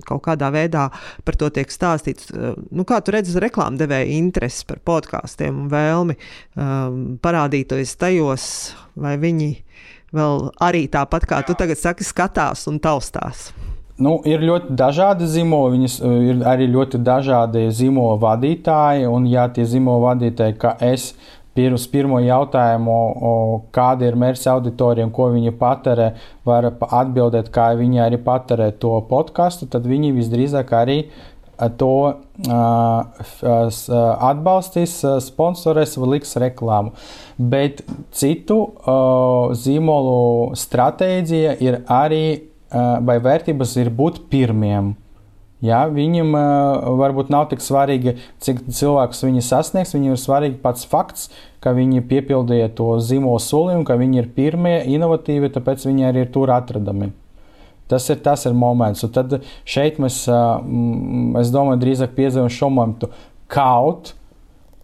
[0.08, 0.88] kaut kādā veidā
[1.26, 2.32] par to tiek stāstīts.
[2.32, 8.46] Uh, nu, kā tu redzi, reklāmdevēja interesi par podkāstiem un vēlmi um, parādīties tajos,
[9.00, 9.52] vai viņi
[10.16, 13.50] vēl arī tāpat kā tu tagad saki, skatās un taustās?
[14.00, 19.04] Nu, ir ļoti dažādi zīmoli, viņas ir arī ļoti dažādi zīmola vadītāji.
[19.12, 21.10] Un, ja tie zīmola vadītāji, kā es,
[21.58, 22.96] pirms pirmo jautājumu,
[23.74, 26.06] kāda ir mērķa auditorija un ko viņi patērē,
[26.48, 30.98] var atbildēt, kā viņi arī patērē to podkāstu, tad viņi visdrīzāk arī
[31.80, 31.94] to
[34.30, 34.96] atbalstīs,
[35.26, 36.94] sponsorēs vai liks reklāmu.
[37.36, 37.84] Bet
[38.16, 38.62] citu
[39.60, 42.24] zīmolu stratēģija ir arī,
[42.70, 44.94] vai vērtības ir būt pirmiem.
[45.60, 49.92] Ja, viņam uh, varbūt nav tik svarīgi, cik cilvēkus viņi sasniegs.
[49.92, 51.28] Viņam ir svarīgi pats fakts,
[51.60, 56.32] ka viņi piepildīja to zīmolu solījumu, ka viņi ir pirmie, inovatīvi, tāpēc viņi arī ir
[56.32, 57.10] tur atradami.
[57.90, 59.04] Tas ir tas ir moments.
[59.06, 59.36] Un tad
[59.68, 60.58] šeit mēs, uh,
[61.40, 63.10] es domāju, drīzāk piedzīvojam šo momentu.
[63.50, 64.12] Kaut,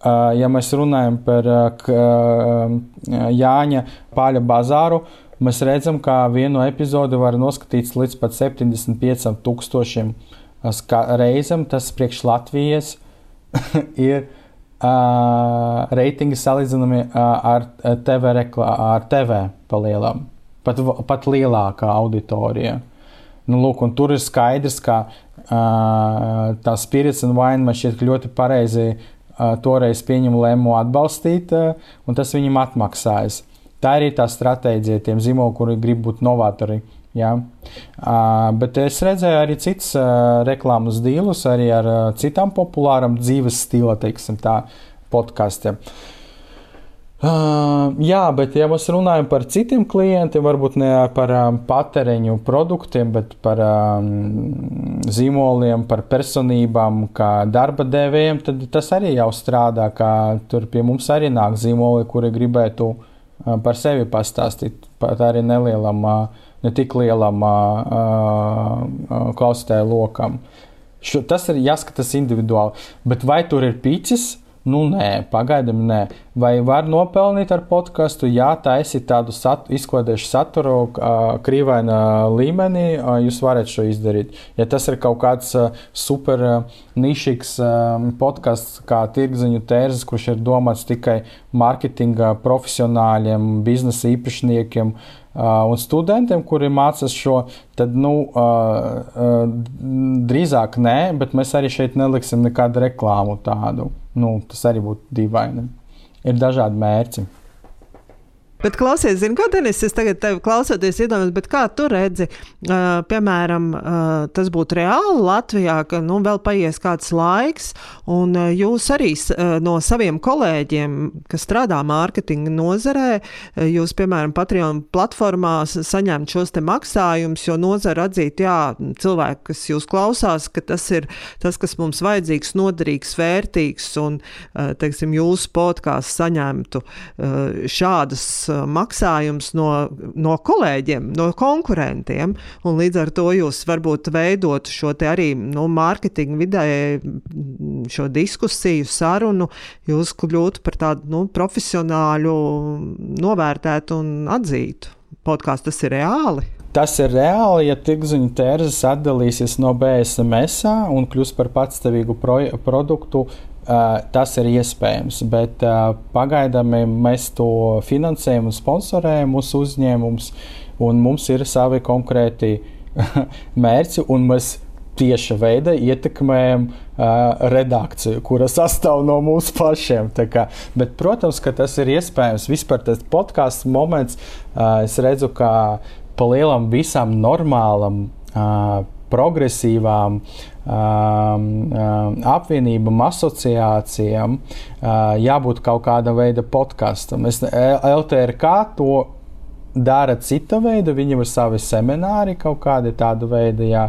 [0.03, 2.75] uh, ja mēs runājam par uh,
[3.07, 3.85] Jāņa
[4.16, 5.05] Pāļa bazāru,
[5.38, 10.16] mēs redzam, ka vienu epizodi var noskatīt līdz pat 75 tūkstošiem
[10.64, 12.97] reizēm tas priekš Latvijas
[13.97, 14.27] ir
[14.83, 17.69] uh, reitingi salīdzināmi uh, ar
[18.05, 20.27] TV, reklā, ar TV palielam,
[20.64, 22.81] pat, pat lielākā auditorija.
[23.47, 28.87] Nu, lūk, tur ir skaidrs, ka uh, tā spirits un vaina man šķiet ļoti pareizi
[28.91, 33.45] uh, toreiz pieņem lēmumu atbalstīt, uh, un tas viņam atmaksājas.
[33.83, 36.81] Tā ir tā stratēģija tiem zīmoliem, kuri grib būt novatori.
[37.17, 37.37] Ja?
[37.37, 43.63] Uh, bet es redzēju arī citas uh, reklāmas dīlus, arī ar uh, citām populārām dzīves
[43.69, 44.65] stila, teiksim, tā
[45.15, 45.79] podkastiem.
[45.79, 46.15] Uh,
[48.03, 53.37] jā, bet, ja mēs runājam par citiem klientiem, varbūt ne par um, patēriņu produktiem, bet
[53.45, 59.91] par um, zīmoliem, par personībām, kā darba devējiem, tad tas arī jau strādā.
[60.51, 66.05] Tur pie mums arī nāk zīmoli, kuri gribētu uh, par sevi pastāstīt, pat arī nelielam.
[66.05, 68.87] Uh, ne tik lielam uh,
[69.39, 70.41] klausītāju lokam.
[71.05, 72.75] Šo, tas ir jāskatās individuāli.
[73.07, 74.37] Bet vai tur ir picis?
[74.66, 75.98] Nu, nē, pagaidām, nē.
[76.35, 78.26] Vai var nopelnīt ar podkāstu?
[78.26, 81.98] Jā, taisīt tādu sat, izklaidēšu saturu, uh, krīvainā
[82.35, 84.35] līmenī, uh, jūs varat šo izdarīt.
[84.59, 90.33] Ja tas ir kaut kāds uh, super uh, nišīgs uh, podkāsts, kā tirgziņu tērzes, kurš
[90.33, 91.20] ir domāts tikai
[91.55, 95.14] mārketinga profesionāļiem, biznesa īpašniekiem, uh,
[95.70, 97.44] un studentiem, kuri mācās šo,
[97.79, 98.14] tad nu,
[100.33, 103.92] drīzāk nē, bet mēs arī šeit neliksim nekādu reklāmu tādu.
[104.16, 105.66] Nu, tas arī būtu dīvaini.
[106.26, 107.26] Ir dažādi mērķi.
[108.66, 113.66] Bet, klausies, zini, ko Denis, es tagad tevi klausoties, iedomājos, kā tu redzi, uh, piemēram,
[113.79, 117.68] uh, tas būtu reāli Latvijā, ka nu, vēl paies kāds laiks,
[118.11, 120.96] un uh, jūs arī uh, no saviem kolēģiem,
[121.31, 128.09] kas strādā mārketinga nozarē, uh, jūs, piemēram, Patreon platformās saņemt šos te maksājumus, jo nozara
[128.11, 131.07] atzīt, jā, cilvēki, kas jūs klausās, ka tas ir
[131.38, 138.26] tas, kas mums vajadzīgs, noderīgs, vērtīgs, un, uh, teiksim, jūsu podkāsts saņemtu uh, šādas
[138.64, 139.69] maksājums no,
[140.14, 142.35] no kolēģiem, no konkurentiem.
[142.66, 146.66] Līdz ar to jūs varbūt veidot šo arī nu, mārketinga vidē,
[147.92, 149.51] šo diskusiju, sarunu,
[149.88, 152.37] jūs kļūtu par tādu nu, profesionāļu,
[153.23, 154.95] novērtētu un atzītu.
[155.27, 156.47] Podkāsts tas ir reāli.
[156.77, 163.23] Tas ir reāli, ja tirgziņu tērzes atdalīsies no BSMS un kļūs par patstāvīgu pro produktu,
[163.66, 167.48] tas ir iespējams, bet uh, pagaidām mēs to
[167.87, 170.31] finansējam un sponsorējam mūsu uzņēmumus,
[170.87, 172.52] un mums ir savi konkrēti
[173.66, 174.57] mērķi, un mēs
[174.96, 180.11] tieši veidā ietekmējam uh, redakciju, kura sastāv no mūsu pašiem.
[180.14, 182.48] Bet, protams, ka tas ir iespējams.
[182.48, 184.16] Vispār tas podkāstu moments,
[184.55, 185.50] uh, es redzu, ka
[186.16, 188.07] pa lielam visam normālam.
[188.33, 190.23] Uh, progresīvām um,
[190.66, 191.51] um,
[192.37, 194.88] apvienībām, asociācijām uh,
[195.23, 197.27] jābūt kaut kāda veida podkastam.
[197.27, 198.90] LTRK to
[199.77, 203.87] dara cita veida, viņiem ir savi semināri, kaut kādi tādi veidi, jā,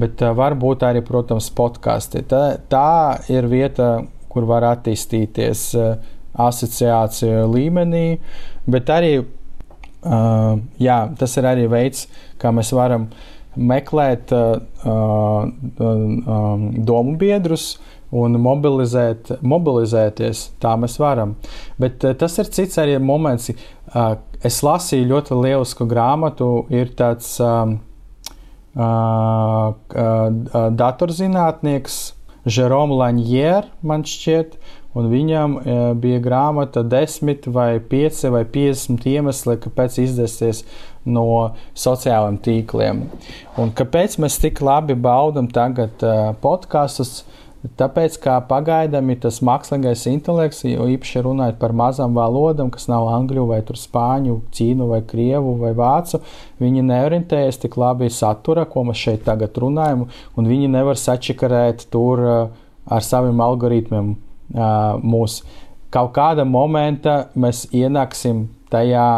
[0.00, 2.24] bet uh, varbūt arī, protams, podkasti.
[2.28, 2.92] Tā, tā
[3.32, 8.06] ir vieta, kur var attīstīties uh, asociāciju līmenī,
[8.68, 10.52] bet arī uh,
[10.82, 12.06] jā, tas ir arī veids,
[12.38, 15.48] kā mēs varam uh, meklēt uh, uh,
[15.82, 17.74] um, domu biedrus
[18.14, 20.44] un mobilizēt, mobilizēties.
[20.62, 21.36] Tā mēs varam.
[21.80, 23.50] Bet uh, tas ir cits arī moments.
[23.92, 26.66] Uh, es lasīju ļoti lielisku grāmatu.
[26.72, 27.78] Ir tāds um,
[28.78, 32.00] uh, uh, datorzinātnieks
[32.48, 34.54] Jerome Lanier, man šķiet,
[34.96, 35.56] un viņam
[36.00, 40.62] bija grāmata desmit vai pieci vai piecdesmit iemesli, kāpēc izdesies
[41.08, 41.26] no
[41.78, 43.02] sociālajiem tīkliem.
[43.58, 47.22] Un kāpēc mēs tik labi baudam tagad uh, podkastus?
[47.58, 53.08] Tāpēc, kā pagaidām ir tas mākslīgais intelekts, jo īpaši runājot par mazām valodām, kas nav
[53.10, 56.20] angļu vai spāņu, ķīnu vai krievu vai vācu,
[56.62, 60.06] viņi neorientējas tik labi satura, ko mēs šeit tagad runājam,
[60.38, 62.38] un viņi nevar sačakarēt tur uh,
[62.86, 65.42] ar saviem algoritmiem uh, mūs.
[65.90, 69.10] Kaut kāda momenta mēs ienāksim tajā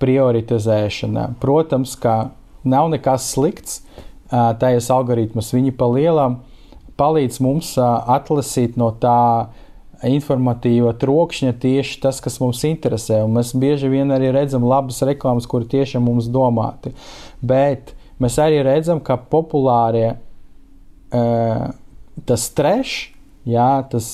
[0.00, 1.26] prioritizēšanā.
[1.42, 2.32] Protams, ka
[2.64, 3.82] nav nekas slikts
[4.30, 6.40] tajos algoritmos, viņi pa lielām
[7.00, 9.48] palīdz mums atlasīt no tā
[10.06, 13.20] informatīva trokšņa tieši tas, kas mums interesē.
[13.26, 16.94] Un mēs bieži vien arī redzam labas reklāmas, kur tieši mums domāti.
[17.44, 20.14] Bet mēs arī redzam, ka populārie
[22.28, 23.10] tas trešs,
[23.90, 24.08] tas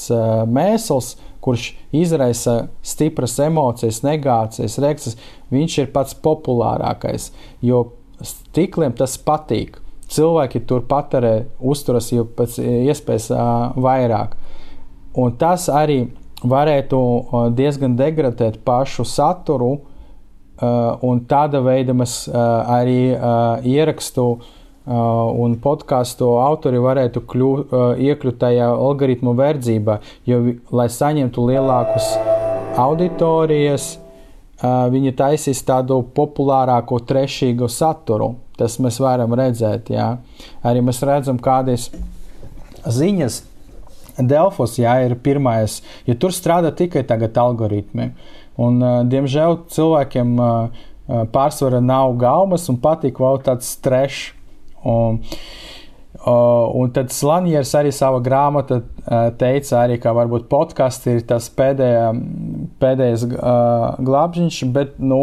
[0.51, 1.15] mēsls,
[1.47, 5.19] kurš izraisa stipras emocijas, negācijas, reakcijas,
[5.55, 7.31] viņš ir pats populārākais,
[7.63, 7.87] jo
[8.19, 9.79] stikliem tas patīk
[10.11, 13.31] cilvēki tur patērē, uzturas jau pēc iespējas
[13.83, 14.37] vairāk.
[15.19, 16.05] Un tas arī
[16.47, 16.99] varētu
[17.57, 19.73] diezgan degradēt pašu saturu,
[21.07, 23.01] un tāda veida mēs arī
[23.67, 24.29] ierakstu
[24.87, 27.51] un podkāstu autori varētu kļu,
[28.07, 32.13] iekļūt tajā algoritmu verdzībā, jo, lai saņemtu lielākus
[32.79, 33.97] auditorijas,
[34.63, 38.37] viņi taisīs tādu populārāko, trešīgu saturu.
[38.57, 39.91] Tas mēs varam redzēt.
[39.93, 40.15] Jā.
[40.65, 41.91] Arī mēs redzam, kādas
[42.87, 43.43] ziņas
[44.17, 48.15] Delfos jā, ir pirmais, jo tur strādā tikai tagad algoritmi.
[48.57, 48.81] Un,
[49.13, 50.33] diemžēl cilvēkiem
[51.35, 54.33] pārsvarā nav gaumas un patīk vēl tāds trešs.
[54.87, 55.19] Un,
[56.27, 58.81] un tad Slanjers arī savā grāmatā
[59.41, 62.07] teica, arī, ka varbūt podkāsts ir tas pēdējā,
[62.83, 63.27] pēdējais
[64.07, 65.23] glābžiņš, bet, nu,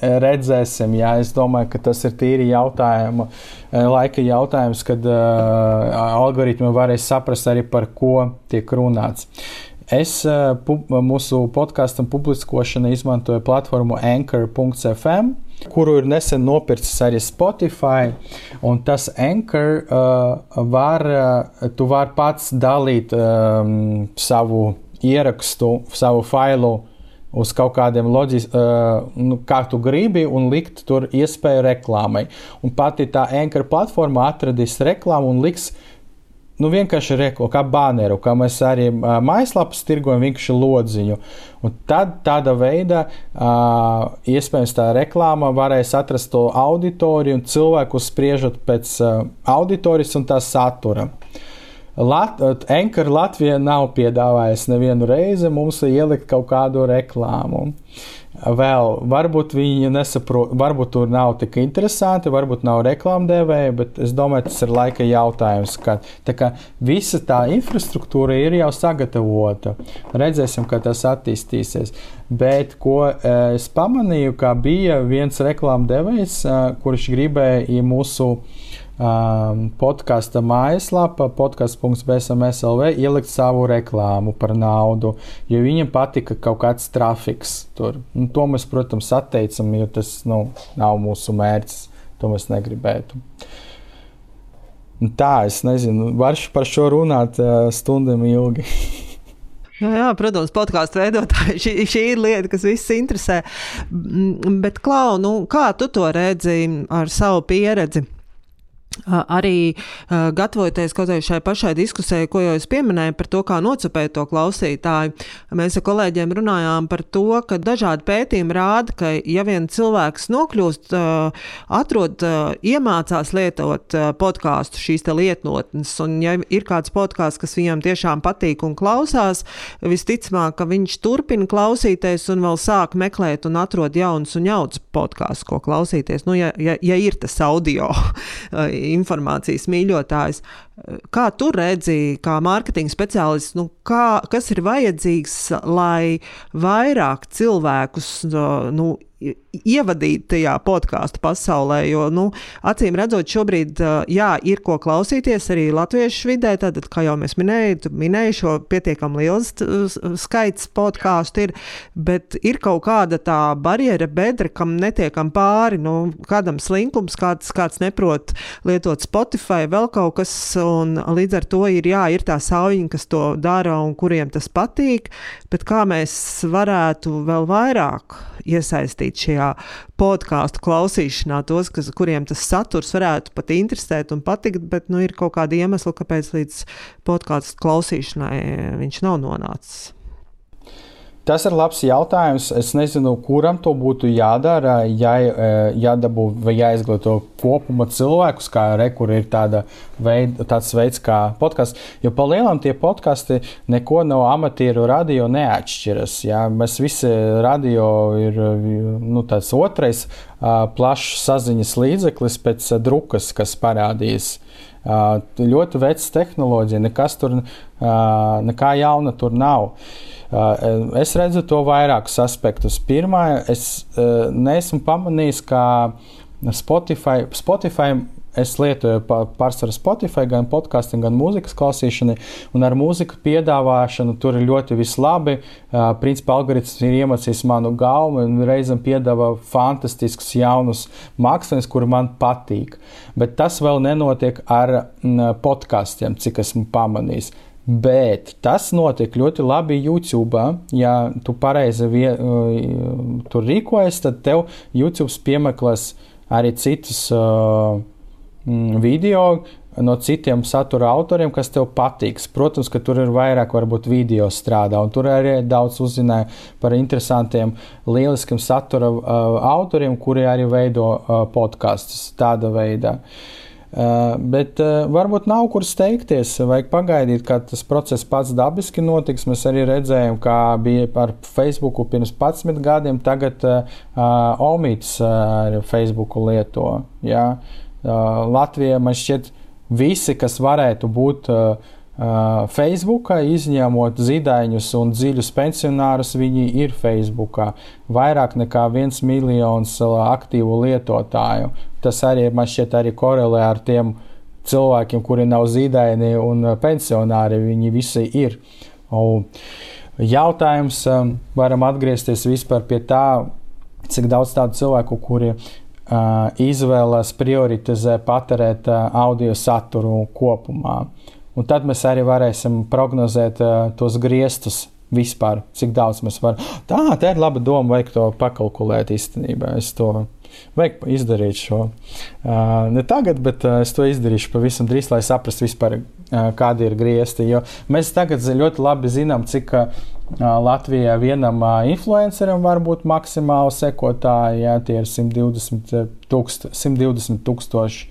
[0.00, 0.94] redzēsim.
[0.98, 3.28] Jā, es domāju, ka tas ir tīri jautājuma,
[3.70, 9.28] eh, laika jautājums, kad uh, algoritmi varēs saprast arī par ko tiek runāts.
[9.90, 15.34] Es uh, pu mūsu podkāstam publiskošanai izmantoju platformu Anchor.fm,
[15.68, 18.12] kuru ir nesen nopircis arī Spotify.
[18.62, 24.70] Un tas Anchor uh, var, uh, tu vari pats dalīt um, savu
[25.04, 26.78] ierakstu, savu failu
[27.30, 32.26] uz kaut kādiem loģiskiem, uh, nu, kā tu gribi, un likt tur iespēju reklāmai.
[32.66, 35.70] Un pati tā Anchor platforma atradīs reklāmu un liks.
[36.60, 41.20] Nu, vienkārši reklāmu, kā baneru, kā mēs arī uh, mājaslapas tirgojam, vienkārši lodziņu.
[41.64, 48.60] Un tad tādā veidā uh, iespējams tā reklāma varēs atrast to auditoriju un cilvēku spriežot
[48.68, 49.22] pēc uh,
[49.56, 51.08] auditorijas un tā satura.
[51.08, 51.46] Uh,
[52.00, 52.38] Lat
[52.70, 57.72] Enkara Latvija nav piedāvājusi nevienu reizi mums ielikt kaut kādu reklāmu.
[58.40, 64.46] Vēl varbūt viņi nesaprot, varbūt tur nav tik interesanti, varbūt nav reklāmdevēja, bet es domāju,
[64.48, 65.76] tas ir laika jautājums.
[65.80, 69.74] Ka, tā kā visa tā infrastruktūra ir jau sagatavota.
[70.16, 71.92] Redzēsim, kā tas attīstīsies.
[72.30, 76.40] Bet ko es pamanīju, ka bija viens reklāmdevējs,
[76.80, 78.36] kurš gribēja mūsu
[79.00, 85.14] um, podkāstu mājaslapa, podkāsts.bsmslv, ielikt savu reklāmu par naudu,
[85.50, 88.02] jo viņam patika kaut kāds trafiks tur.
[88.14, 90.44] Un to mēs, protams, atteicam, jo tas nu,
[90.80, 91.86] nav mūsu mērķis.
[92.20, 93.16] To mēs negribētu.
[95.00, 98.66] Un tā, es nezinu, varšu par šo runāt uh, stundām ilgi.
[99.80, 101.54] Jā, jā, protams, podkāstu veidotāji.
[101.64, 103.38] Šī, šī ir lieta, kas visus interesē.
[104.60, 108.02] Bet, Klau, nu, kā tu to redzi ar savu pieredzi?
[109.06, 113.60] Arī uh, gatavoties kaut kādai šai pašai diskusijai, ko jau es pieminēju par to, kā
[113.64, 115.14] nocipēt to klausītāju,
[115.56, 120.92] mēs ar kolēģiem runājām par to, ka dažādi pētījumi rāda, ka ja vien cilvēks nokļūst,
[120.96, 121.46] uh,
[121.80, 128.22] atrod, uh, iemācās lietot podkāstu šīs lietotnes, un ja ir kāds podkāsts, kas viņam tiešām
[128.24, 129.42] patīk un klausās,
[129.82, 135.46] visticamāk, ka viņš turpina klausīties un vēl sāk meklēt un atrod jaunus un jauns podkāstus,
[135.48, 136.26] ko klausīties.
[136.28, 137.90] Nu, ja, ja, ja ir tas audio
[138.94, 140.42] informācijas mīļotājs.
[141.12, 145.36] Kā tu redzi, kā mārketinga speciālists, nu, kā, kas ir vajadzīgs,
[145.68, 146.20] lai
[146.56, 148.10] vairāk cilvēkus
[148.76, 151.82] nu, ievadīt tajā podkāstu pasaulē.
[151.90, 152.30] Jo, nu,
[152.66, 156.54] acīm redzot, šobrīd jā, ir ko klausīties arī latviešu vidē.
[156.60, 159.52] Tad, kā jau mēs minējām, minēju šo pietiekami liels
[160.22, 161.54] skaits podkāstu, ir,
[161.94, 165.80] bet ir kaut kāda tā barjera, bedra, kam netiekam pāri.
[165.80, 168.32] Nu, kādam slinkums, kāds, kāds neprot
[168.68, 170.32] lietot Spotify, vēl kaut kas,
[170.70, 174.48] un līdz ar to ir, jā, ir tā saujiņa, kas to dara un kuriem tas
[174.48, 175.10] patīk,
[175.52, 176.14] bet kā mēs
[176.50, 178.18] varētu vēl vairāk
[178.48, 179.52] iesaistīt šajā
[180.00, 185.14] podkāstu klausīšanā, tos, kas, kuriem tas saturs varētu pat interesēt un patikt, bet nu, ir
[185.18, 186.64] kaut kāda iemesla, kāpēc līdz
[187.08, 188.36] podkāstu klausīšanai
[188.80, 189.90] viņš nav nonācis.
[191.28, 192.46] Tas ir labs jautājums.
[192.56, 199.12] Es nezinu, kuram to būtu jādara, ja, eh, jādabū vai jāizglīto kopuma cilvēkus, kā rekur
[199.12, 199.64] ir tāda
[200.00, 201.76] veid, tāds veids kā podkāsts.
[202.02, 206.24] Jo pa lielam tie podkāsti neko no amatieru radio neatšķiras.
[206.24, 206.48] Jā.
[206.48, 207.12] Mēs visi
[207.44, 208.40] radio ir
[209.00, 210.06] nu, tāds otrais
[210.40, 214.38] plašs saziņas līdzeklis pēc drukas, kas parādīs.
[214.80, 217.42] Uh, ļoti vecs tehnoloģija, nekas tur,
[218.48, 219.74] nekā jauna tur nav.
[219.74, 220.19] Uh,
[221.00, 222.78] es redzu to vairākus aspektus.
[222.86, 225.62] Pirmā, es neesmu pamanījis, ka
[226.56, 227.96] Spotify, Spotify
[228.38, 232.14] Es lietoju pārsvarā Spotify, gan podkāstu, gan mūzikas klausīšanai,
[232.54, 235.40] un ar mūzikas piedāvāšanu tur ir ļoti labi.
[235.72, 240.86] Uh, principā algoritms ir iemācījis manu galvu un reizēm piedāvā fantastiskus jaunus
[241.18, 242.78] māksliniekus, kuri man patīk.
[243.18, 247.32] Bet tas vēl nenotiek ar mm, podkāstiem, cik esmu pamanījis.
[247.70, 250.40] Bet tas notiek ļoti labi YouTube.
[250.74, 255.92] Ja tu pareizi vie, uh, tur rīkojies, tad tev YouTube piemeklēs
[256.30, 257.06] arī citus.
[257.14, 257.84] Uh,
[258.46, 259.44] Mm, video
[259.76, 262.26] no citiem satura autoriem, kas tev patiks.
[262.32, 266.26] Protams, ka tur ir vairāk, varbūt video strādā, un tur arī daudz uzzināja
[266.60, 267.52] par interesantiem,
[267.86, 272.96] lieliskiem satura uh, autoriem, kuri arī veido uh, podkastus tādā veidā.
[272.96, 273.39] Uh,
[273.70, 279.28] bet uh, varbūt nav kur steigties, vajag pagaidīt, kā tas process pats dabiski notiks.
[279.30, 285.60] Mēs arī redzējām, kā bija ar Facebook pirms 11 gadiem, tagad uh, uh, Omīts uh,
[285.70, 286.80] Facebook lieto.
[287.06, 287.34] Ja?
[287.80, 289.30] Latvijā man šķiet,
[289.72, 291.30] visi, kas varētu būt
[292.00, 297.36] Facebook, izņemot zīdaiņus un dziļus pensionārus, viņi ir Facebook.
[297.92, 301.50] Vairāk nekā viens miljons aktīvu lietotāju.
[301.84, 303.92] Tas arī man šķiet arī korelē ar tiem
[304.48, 307.42] cilvēkiem, kuri nav zīdaini un pensionāri.
[307.50, 308.38] Viņi visi ir.
[308.88, 309.28] Un
[310.00, 310.80] jautājums
[311.36, 313.26] varam atgriezties vispār pie tā,
[313.92, 315.34] cik daudz tādu cilvēku, kuri
[316.40, 320.86] izvēlas prioritizē patērēt audio saturu kopumā.
[321.40, 323.40] Un tad mēs arī varēsim prognozēt
[323.80, 326.40] tos griestus vispār, cik daudz mēs varam.
[326.68, 329.54] Tā, tā ir laba doma, vajag to pakalkulēt īstenībā.
[329.60, 330.08] Es to
[330.58, 331.60] vajag izdarīt šo.
[332.22, 336.66] Uh, ne tagad, bet uh, es to izdarīšu pavisam drīz, lai saprastu vispār, uh, kādi
[336.66, 337.28] ir griezti.
[337.30, 339.82] Jo mēs tagad ļoti labi zinām, cik uh,
[340.20, 341.38] Latvijā vienam
[341.70, 345.70] influenceram var būt maksimāli sekotāji, ja tie ir 120
[346.10, 347.86] tūkstoši, 120 tūkstoši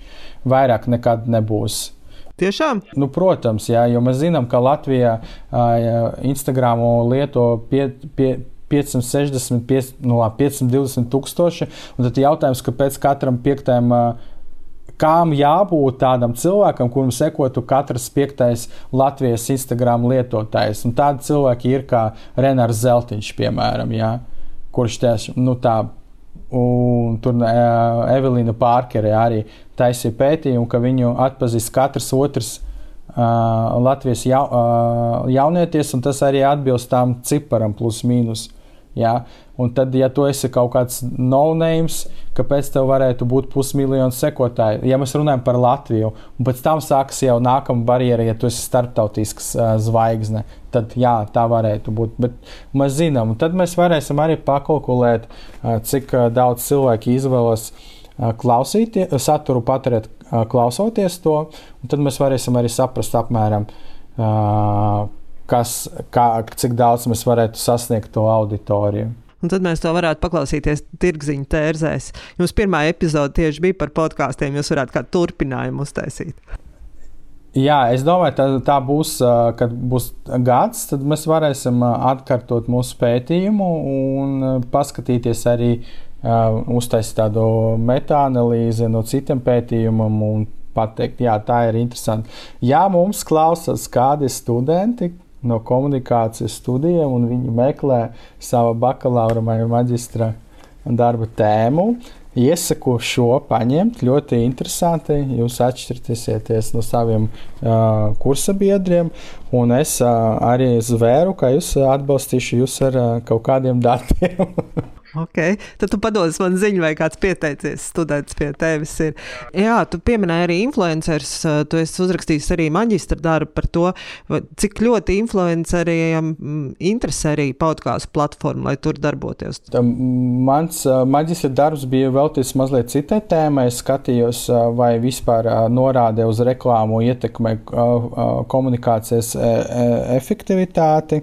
[0.52, 1.86] vairāk nekad nebūs.
[2.40, 2.80] Tiešām?
[2.96, 5.18] Nu, protams, jā, jo mēs zinām, ka Latvijā
[6.24, 8.32] Instagram lieto pie, pie,
[8.70, 11.66] 560, 5, nu, 520 tūkstoši.
[11.98, 13.90] Tad jautājums, kāpēc katram piektajam
[15.00, 20.82] Kām jābūt tādam cilvēkam, kuram sekotu katrs piektais Latvijas Instagram lietotājs?
[20.84, 22.02] Un tādi cilvēki ir kā
[22.36, 24.10] Renārs Zeltiņš, piemēram, jā,
[24.76, 25.78] kurš tieši nu, tā.
[26.54, 29.40] Un tur Evelīna Pārkere arī
[29.80, 32.54] taisīja pētījumu, ka viņu atpazīst katrs otrs
[33.16, 38.48] uh, Latvijas ja, uh, jaunietis, un tas arī atbilst tam ciparam, plus mīnus.
[38.98, 39.20] Ja?
[39.60, 42.02] Un tad, ja tu esi kaut kāds no-names,
[42.34, 44.80] kāpēc tev varētu būt pusmiljons sekotāju?
[44.88, 48.64] Ja mēs runājam par Latviju, un pēc tam sākas jau nākamā barjera, ja tu esi
[48.64, 50.42] starptautisks uh, zvaigzne,
[50.74, 52.18] tad jā, tā varētu būt.
[52.24, 57.70] Bet mēs zinām, un tad mēs varēsim arī pakalkulēt, uh, cik uh, daudz cilvēku izvēlas
[57.70, 57.88] uh,
[58.40, 61.38] klausīties, saturu patērēt, uh, klausoties to,
[61.80, 63.66] un tad mēs varēsim arī saprast apmēram.
[64.20, 65.08] Uh,
[65.50, 65.74] kas,
[66.14, 66.26] kā,
[66.62, 69.10] cik daudz mēs varētu sasniegt to auditoriju.
[69.40, 72.10] Un tad mēs to varētu paklausīties tirgziņu tērzēs.
[72.38, 76.36] Jums pirmā epizode tieši bija par podkāstiem, jūs varētu kādu turpinājumu uztaisīt.
[77.56, 79.16] Jā, es domāju, ka tā būs,
[79.58, 80.12] kad būs
[80.46, 85.72] gads, tad mēs varēsim atkārtot mūsu pētījumu un paskatīties arī
[86.22, 87.42] uztaisīt tādu
[87.80, 90.46] metāanalīzi no citiem pētījumiem un
[90.76, 92.30] pateikt, jā, tā ir interesanti.
[92.64, 95.10] Ja mums klausās kādi studenti,
[95.42, 98.00] no komunikācijas studijiem, un viņi meklē
[98.42, 100.34] savu bakalaura vai maģistra
[100.84, 101.94] darba tēmu.
[102.38, 105.16] Iesaku šo paņemt, ļoti interesanti.
[105.40, 109.10] Jūs atšķirties no saviem uh, kursabiedriem,
[109.50, 114.46] un es uh, arī zvēru, ka jūs atbalstīšu jūs ar uh, kaut kādiem datiem.
[115.16, 115.56] Okay.
[115.78, 118.92] Tad tu padodas man ziņu, vai kāds pieteicies students pie tevis.
[119.02, 119.16] Ir.
[119.56, 121.32] Jā, tu pieminēji arī influencerus.
[121.70, 123.86] Tu esi uzrakstījis arī maģistra darbu par to,
[124.60, 129.62] cik ļoti influenceriem mm, interesē arī podkāstu platforma, lai tur darbotos.
[129.80, 133.66] Mans maģistra darbs bija veltīts mazliet citai tēmai.
[133.70, 134.46] Es skatījos,
[134.78, 137.56] vai vispār norāde uz reklāmu ietekmē
[138.50, 139.34] komunikācijas
[140.20, 141.22] efektivitāti.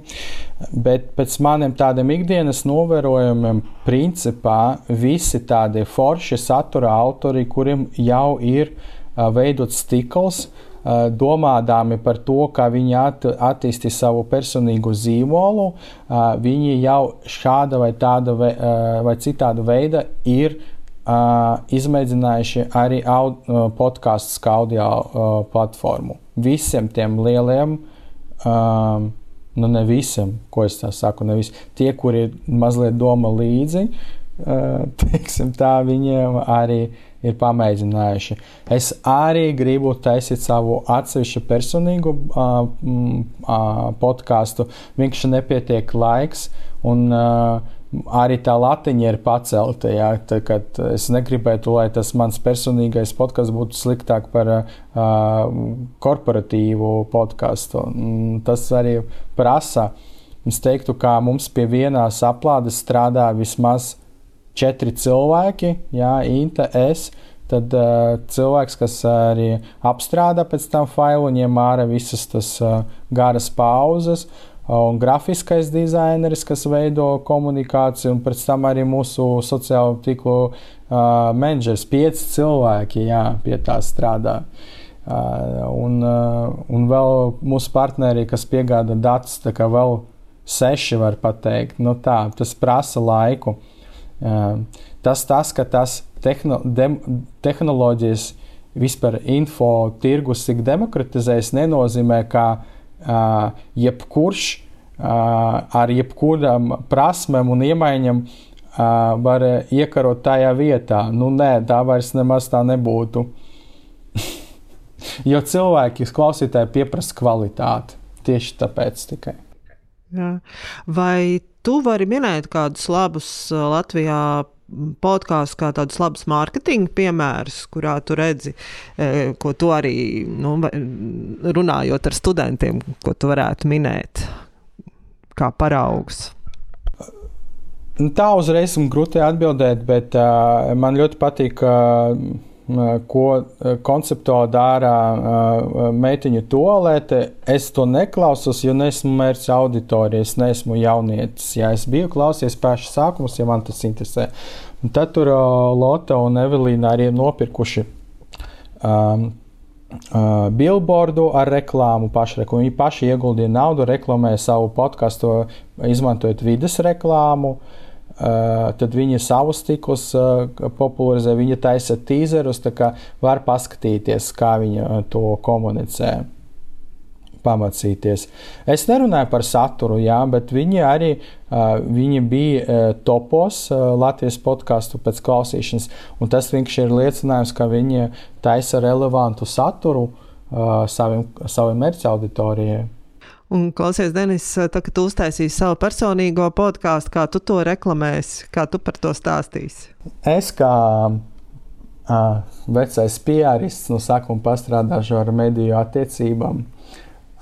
[0.58, 8.72] Bet pēc maniem tādiem ikdienas novērojumiem, principā visi tādi forši satura autori, kuriem jau ir
[8.74, 16.32] uh, veidots stikls, uh, domādami par to, kā viņi at, attīstīs savu personīgo zīmolu, uh,
[16.42, 17.04] viņi jau
[17.38, 18.52] šāda vai tāda vai,
[19.06, 20.58] vai citāda veida ir
[21.08, 22.98] izmēģinājuši arī
[23.78, 26.18] podkāstu kā audio platformu.
[26.36, 27.78] Visiem tiem lieliem
[28.44, 29.08] um,
[29.58, 31.56] nu ne visam, ko es tā saku, ne visi.
[31.78, 33.88] Tie, kuri mazliet doma līdzi,
[35.02, 36.82] teiksim tā, viņiem arī
[37.26, 38.38] ir pamēģinājuši.
[38.74, 42.14] Es arī gribu taisīt savu atsevišķu personīgu
[44.04, 44.68] podkāstu.
[45.02, 46.48] Vienkārši nepietiek laiks.
[46.88, 49.92] Un, uh, arī tā latiņa ir pacelta.
[49.92, 55.46] Jā, tad, es negribētu, lai tas mans personīgais podkāsts būtu sliktāk par uh,
[56.04, 57.86] korporatīvu podkāstu.
[58.48, 59.00] Tas arī
[59.40, 59.92] prasa.
[60.48, 63.96] Es teiktu, ka mums pie vienās aplādes strādā vismaz
[64.58, 67.10] četri cilvēki, Jā, Inta, es.
[67.48, 69.54] Tad uh, cilvēks, kas arī
[69.88, 72.82] apstrādā pēc tam failu, ņem ārā visas tas uh,
[73.16, 74.26] garas pauzes.
[74.28, 80.58] Uh, un grafiskais dizaineris, kas veido komunikāciju, un pēc tam arī mūsu sociālo tīklu uh,
[81.38, 81.86] menedžers.
[81.88, 84.42] Pieci cilvēki jā, pie tā strādā.
[85.08, 90.02] Uh, un, uh, un vēl mūsu partneri, kas piegāda datus, tā kā vēl
[90.48, 91.80] seši var pateikt.
[91.80, 93.56] Nu, tā, tas prasa laiku.
[94.20, 94.66] Uh,
[95.06, 97.00] tas, tas, ka tas tehno, dem,
[97.46, 98.34] tehnoloģijas
[98.78, 102.74] vispār info tirgus tik demokratizējas, nenozīmē, ka uh,
[103.78, 104.46] jebkurš
[104.98, 108.22] ar jebkurām prasmēm un iemaņām
[109.26, 111.08] var iekarot tajā vietā.
[111.14, 113.26] Nu, nē, tā vairs nemaz tā nebūtu.
[115.32, 117.98] jo cilvēki, klausītāji, pieprasa kvalitāti.
[118.28, 119.38] Tieši tāpēc tikai.
[120.18, 120.38] Jā.
[120.88, 124.46] Vai tu vari minēt kādus labus Latvijā
[125.04, 128.54] podkāstu kā tādus labus mārketinga piemērus, kurā tu redzi,
[128.98, 130.58] e, ko tu arī nu,
[131.58, 134.26] runājot ar studentiem, ko tu varētu minēt
[135.38, 136.32] kā paraugs.
[137.98, 141.64] Nu, tā uzreiz man grūti atbildēt, bet uh, man ļoti patīk.
[141.66, 142.46] Uh,
[143.08, 143.26] ko
[143.88, 144.94] konceptuāli dara
[145.96, 147.22] meitiņu toalete.
[147.48, 151.54] Es to neklausos, jo nesmu mērķis auditorija, es neesmu jaunietis.
[151.56, 154.28] Ja es biju klausies pašā sākumā, ja man tas interesē.
[154.84, 155.32] Un tad tur
[155.80, 157.88] Lotte un Evelīna arī ir nopirkuši.
[158.84, 159.30] Um,
[159.88, 162.66] Uh, billboardu ar reklāmu, pašreklāmu.
[162.66, 165.30] Viņi paši ieguldīja naudu, reklamēja savu podkāstu,
[165.80, 167.54] izmantojot vidas reklāmu.
[167.56, 167.87] Uh,
[168.18, 170.48] tad viņi savus tiklus uh,
[170.78, 176.16] popularizē, viņi taisa tīzerus, tā kā var paskatīties, kā viņi uh, to komunicē.
[177.48, 178.26] Pamācīties.
[178.68, 181.12] Es nerunāju par saturu, jā, bet viņi arī
[181.48, 185.86] viņi bija topos Latvijas podkāstu pēc klausīšanas,
[186.34, 188.10] tas vienkārši ir liecinājums, ka viņi
[188.44, 190.10] taisa relevantu saturu
[190.92, 192.84] saviem, saviem mērķa auditorijai.
[193.48, 198.66] Un, klausies, Denis, tā, kad tu uztaisīsi savu personīgo podkāstu, kā tu to reklamēsi, kā
[198.68, 199.94] tu par to stāstīsi?
[200.28, 200.72] Es kā
[201.08, 206.60] uh, vecais pianists no sākuma pastrādāšu ar mediju attiecībām,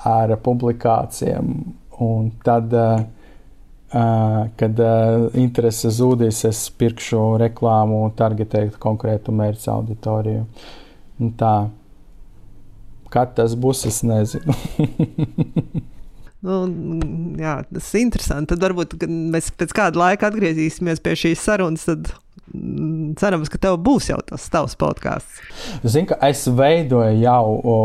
[0.05, 1.49] ar publikācijām.
[2.05, 3.01] Un tad, uh,
[3.89, 10.45] uh, kad uh, interese zudīs, es pirkšu reklāmu un targetēju konkrētu mērķa auditoriju.
[11.17, 11.55] Un tā.
[13.09, 14.53] Kad tas būs, es nezinu.
[16.45, 16.59] Nu,
[17.41, 18.53] jā, tas ir interesanti.
[18.53, 21.87] Tad varbūt mēs pēc kāda laika atgriezīsimies pie šīs sarunas.
[21.87, 22.11] Tad
[22.53, 25.39] mm, cerams, ka tev būs jau tas tavs podkāsts.
[25.81, 27.79] Zinu, ka es veidoju jau,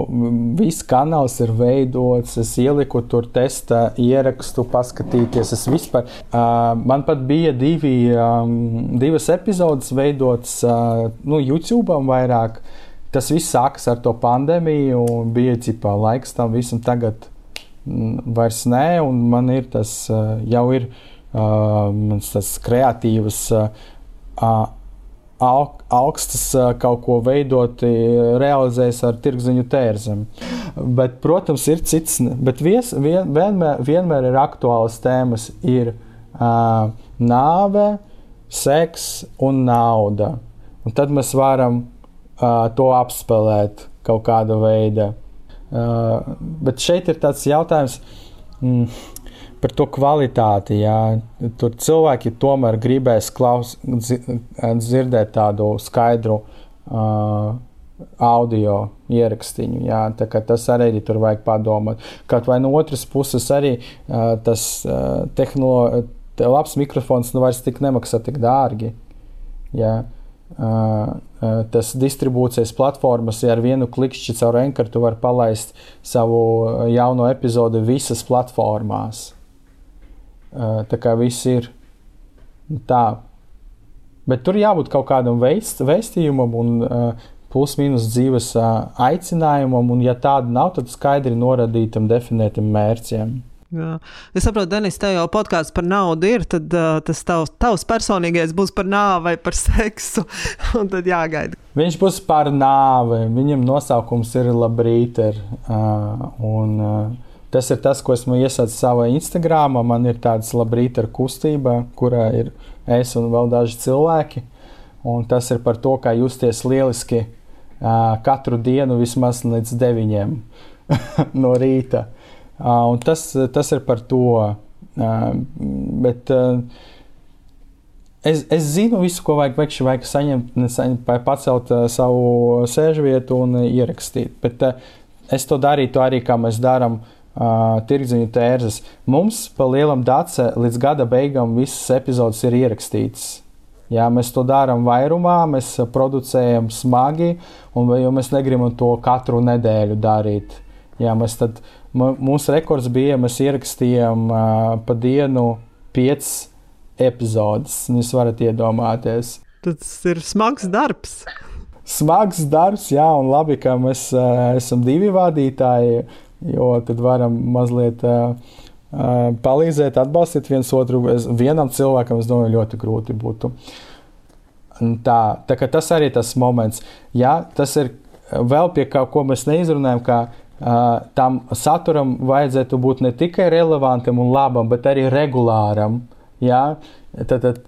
[0.61, 2.37] viss kanāls ir veidots.
[2.43, 5.55] Es ieliku tur testa ierakstu, paskatīties.
[5.57, 6.13] Es vispār,
[6.85, 8.13] man pat bija divi,
[9.01, 12.61] divas epizodes veidotas nu, YouTube vairāk.
[13.11, 17.25] Tas viss sākas ar to pandēmiju, un bija cipā laiks tam visam tagad
[17.85, 20.91] vairs nē, un man ir tas jau ir
[21.31, 23.41] tas kreatīvs.
[25.41, 26.43] Augstas
[26.83, 27.81] kaut ko veidot,
[28.43, 30.27] realizējas ar tirgziņu tērzem.
[30.77, 35.49] Bet, protams, ir cits, bet vies, vien, vienmēr, vienmēr ir aktuālas tēmas.
[35.65, 35.95] Ir
[37.21, 37.87] nāve,
[38.51, 39.09] seks
[39.41, 40.35] un nauda.
[40.85, 41.85] Un tad mēs varam
[42.77, 45.13] to apspēlēt kaut kāda veida.
[45.71, 46.35] Uh,
[46.67, 48.01] bet šeit ir tāds jautājums
[48.59, 48.87] mm,
[49.63, 50.81] par to kvalitāti.
[50.83, 51.21] Jā.
[51.61, 57.53] Tur cilvēki tomēr gribēs klaus, dzirdēt tādu skaidru uh,
[58.19, 58.77] audio
[59.13, 59.83] ierakstīņu.
[59.89, 62.01] Jā, tas arī tur vajag padomāt.
[62.31, 66.09] Kaut vai no otras puses, arī uh, tas uh, tehnoloģija,
[66.49, 68.95] labs mikrofons nu vairs tik nemaksā tik dārgi.
[69.77, 70.01] Jā.
[70.51, 70.67] Uh,
[71.39, 76.41] uh, tas distribūcijas platformas, ja ar vienu klikšķi caur enkartu var palaist savu
[76.91, 79.31] jauno epizodi visas platformās.
[80.51, 81.69] Tā kā viss ir
[82.91, 83.21] tā.
[84.27, 86.73] Bet tur jābūt kaut kādam veist, veistījumam un
[87.55, 88.49] plus-minus dzīves
[88.99, 93.37] aicinājumam, un ja tāda nav, tad skaidri norādītam, definētam mērķiem.
[93.71, 94.01] Jā.
[94.35, 98.51] Es saprotu, Denis, tev jau podkāsts par naudu ir, tad uh, tas tavs, tavs personīgais
[98.57, 100.25] būs par nāvi vai par seksu.
[100.81, 101.59] un tad jāgaida.
[101.79, 103.23] Viņš būs par nāvi.
[103.31, 105.39] Viņam nosaukums ir Labrīter.
[105.63, 109.79] Uh, un, uh, tas ir tas, ko esmu iesācis savā Instagram.
[109.87, 112.51] Man ir tāds Labrīter kustība, kurā ir
[112.91, 114.43] es un vēl daži cilvēki.
[115.07, 117.29] Un tas ir par to, kā justies lieliski
[118.27, 120.35] katru dienu vismaz līdz 9
[121.43, 122.11] no rīta.
[122.61, 124.55] Un tas, tas ir par to.
[126.05, 126.33] Bet
[128.23, 134.35] es, es zinu visu, ko vajag veikšu, vajag saņemt, saņemt pacelt savu sēžvietu un ierakstīt.
[134.43, 134.67] Bet
[135.33, 137.01] es to darītu arī, kā mēs darām.
[137.01, 137.17] Uh,
[137.87, 138.81] tirdziņu tērzes.
[139.07, 143.43] Mums pa lielam dace līdz gada beigām visas epizodes ir ierakstītas.
[143.91, 147.39] Jā, mēs to darām vairumā, mēs producējam smagi,
[147.75, 150.53] un mēs negribam to katru nedēļu darīt.
[151.01, 151.59] Jā, mēs tad,
[151.95, 155.59] mūsu rekords bija, mēs ierakstījām uh, pa dienu
[155.95, 156.51] piecas
[157.01, 157.89] epizodes.
[157.91, 159.39] Jūs varat iedomāties.
[159.65, 161.25] Tas ir smags darbs.
[161.91, 166.05] Smags darbs, jā, un labi, ka mēs uh, esam divi vadītāji,
[166.55, 168.05] jo tad varam mazliet.
[168.05, 168.59] Uh,
[168.91, 171.05] palīdzēt, atbalstīt viens otru.
[171.13, 173.53] Es, vienam cilvēkam, es domāju, ļoti grūti būtu.
[175.07, 176.83] Tā, tā tas arī ir tas moments.
[177.15, 177.93] Jā, tas ir
[178.31, 180.40] vēl pie kā, ko mēs neizrunājam, ka uh,
[181.17, 186.03] tam saturam vajadzētu būt ne tikai relevantam un labam, bet arī regulāram.
[186.41, 186.77] Jā,
[187.29, 187.61] tad, tad,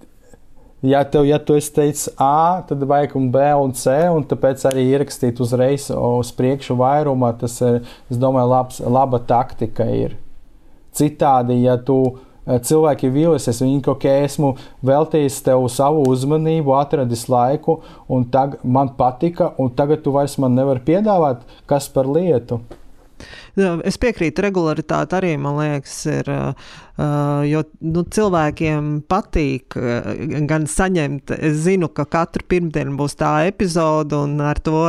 [0.85, 4.65] ja, tev, ja tu esi teicis A, tad vajag un B un C, un tāpēc
[4.69, 7.81] arī ierakstīt uzreiz uz priekšu vairumā, tas ir,
[8.13, 10.17] es domāju, labs, laba taktika ir.
[10.93, 11.97] Citādi, ja tu
[12.45, 14.53] cilvēki vīlusies, viņi kaut kā esmu
[14.85, 17.79] veltījis tev savu uzmanību, atradis laiku,
[18.11, 22.59] un tag, man patika, un tagad tu vairs man nevari piedāvāt, kas par lietu.
[23.85, 26.29] Es piekrītu, regularitāte arī man liekas, ir.
[27.49, 29.73] Jo nu, cilvēkiem patīk
[30.49, 34.83] gan saņemt, es zinu, ka katru pirmdienu būs tā epizode, un ar to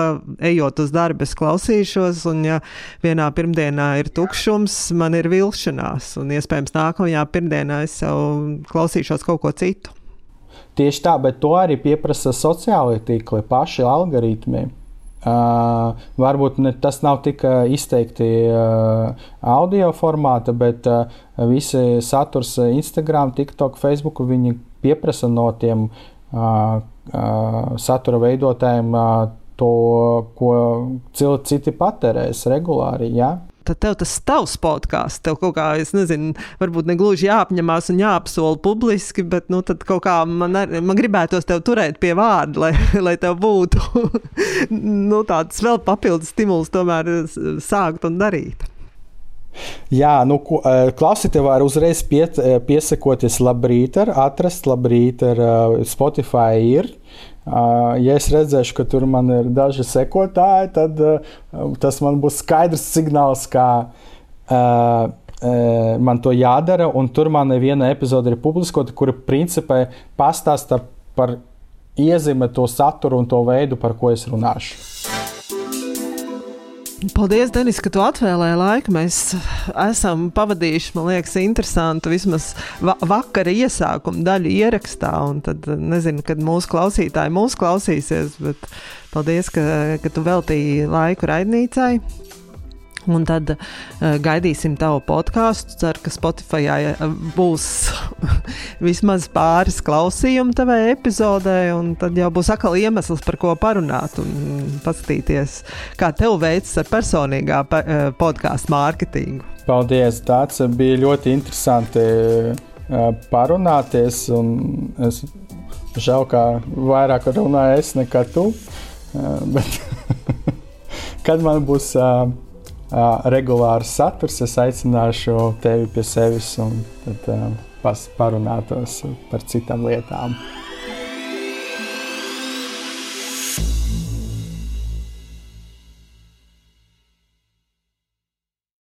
[0.44, 2.26] ejot uz darbu, es klausīšos.
[2.28, 2.60] Un, ja
[3.04, 8.16] vienā pirmdienā ir tukšums, man ir vilšanās, un iespējams nākamajā pirmdienā es jau
[8.68, 9.96] klausīšos kaut ko citu.
[10.74, 14.66] Tieši tā, bet to arī pieprasa sociālai tīkli, paši algoritmi.
[15.24, 17.40] Uh, varbūt ne, tas nav tik
[17.72, 21.06] izteikti uh, audio formāta, bet uh,
[21.48, 24.52] visi saturs Instagram, TikTok, Facebook viņi
[24.84, 29.72] pieprasa no tiem uh, uh, satura veidotājiem uh, to,
[30.36, 30.52] ko
[31.16, 33.10] citi patērēs regulāri.
[33.16, 33.38] Ja?
[33.66, 38.02] Tad tev tas tavs podkāsts, tev kaut kā, es nezinu, varbūt ne gluži jāapņemās un
[38.02, 42.66] jāapsola publiski, bet nu, tad kaut kā man, ar, man gribētos tev turēt pie vārda,
[42.66, 42.72] lai,
[43.06, 43.82] lai tev būtu
[45.10, 47.10] nu, tāds vēl papildus stimuls tomēr
[47.64, 48.68] sākt un darīt.
[49.94, 50.40] Jā, nu,
[50.98, 55.22] klausītāji var uzreiz piet, piesakoties labrīt, atrast labrīt,
[55.86, 56.90] Spotify ir.
[57.44, 61.02] Ja es redzēšu, ka tur man ir daži sekotāji, tad
[61.82, 63.66] tas man būs skaidrs signāls, ka
[66.00, 66.88] man to jādara.
[66.88, 69.84] Un tur man viena epizode ir publiskota, kura principā
[70.16, 70.80] pastāsta
[71.14, 71.36] par
[72.00, 75.13] iezīmē to saturu un to veidu, par ko es runāšu.
[77.12, 78.92] Paldies, Denis, ka tu atvēlēji laiku.
[78.94, 79.16] Mēs
[79.84, 82.52] esam pavadījuši, man liekas, interesantu vismaz
[82.84, 85.12] va vakara iesākumu daļu ierakstā.
[85.44, 88.68] Tad nezinu, kad mūsu klausītāji mūs klausīsies, bet
[89.12, 89.64] paldies, ka,
[90.00, 91.98] ka tu veltīji laiku raidnīcai.
[93.10, 93.58] Un tad uh,
[94.22, 95.76] gaidīsim tavu podkāstu.
[95.80, 97.04] Ceru, ka Spotify uh,
[97.36, 97.66] būs
[98.86, 104.78] vismaz pāris klausījumu tavai epizodē, un tad jau būs atkal iemesls, par ko parunāt un
[104.84, 105.60] paskatīties,
[106.00, 109.44] kā tev veicas ar personīgā uh, podkāstu mārketingu.
[109.64, 110.20] Paldies!
[110.24, 112.02] Tas bija ļoti interesanti
[113.30, 114.26] parunāties.
[115.08, 115.22] Es
[115.94, 118.48] Žēl, ka vairāk runāju es nekā tu.
[119.54, 119.76] Bet
[121.26, 122.26] kad man būs uh,
[123.32, 127.30] regulārs saturs, es aicināšu tevi pie sevis un tad
[128.18, 130.36] parunātos par citām lietām.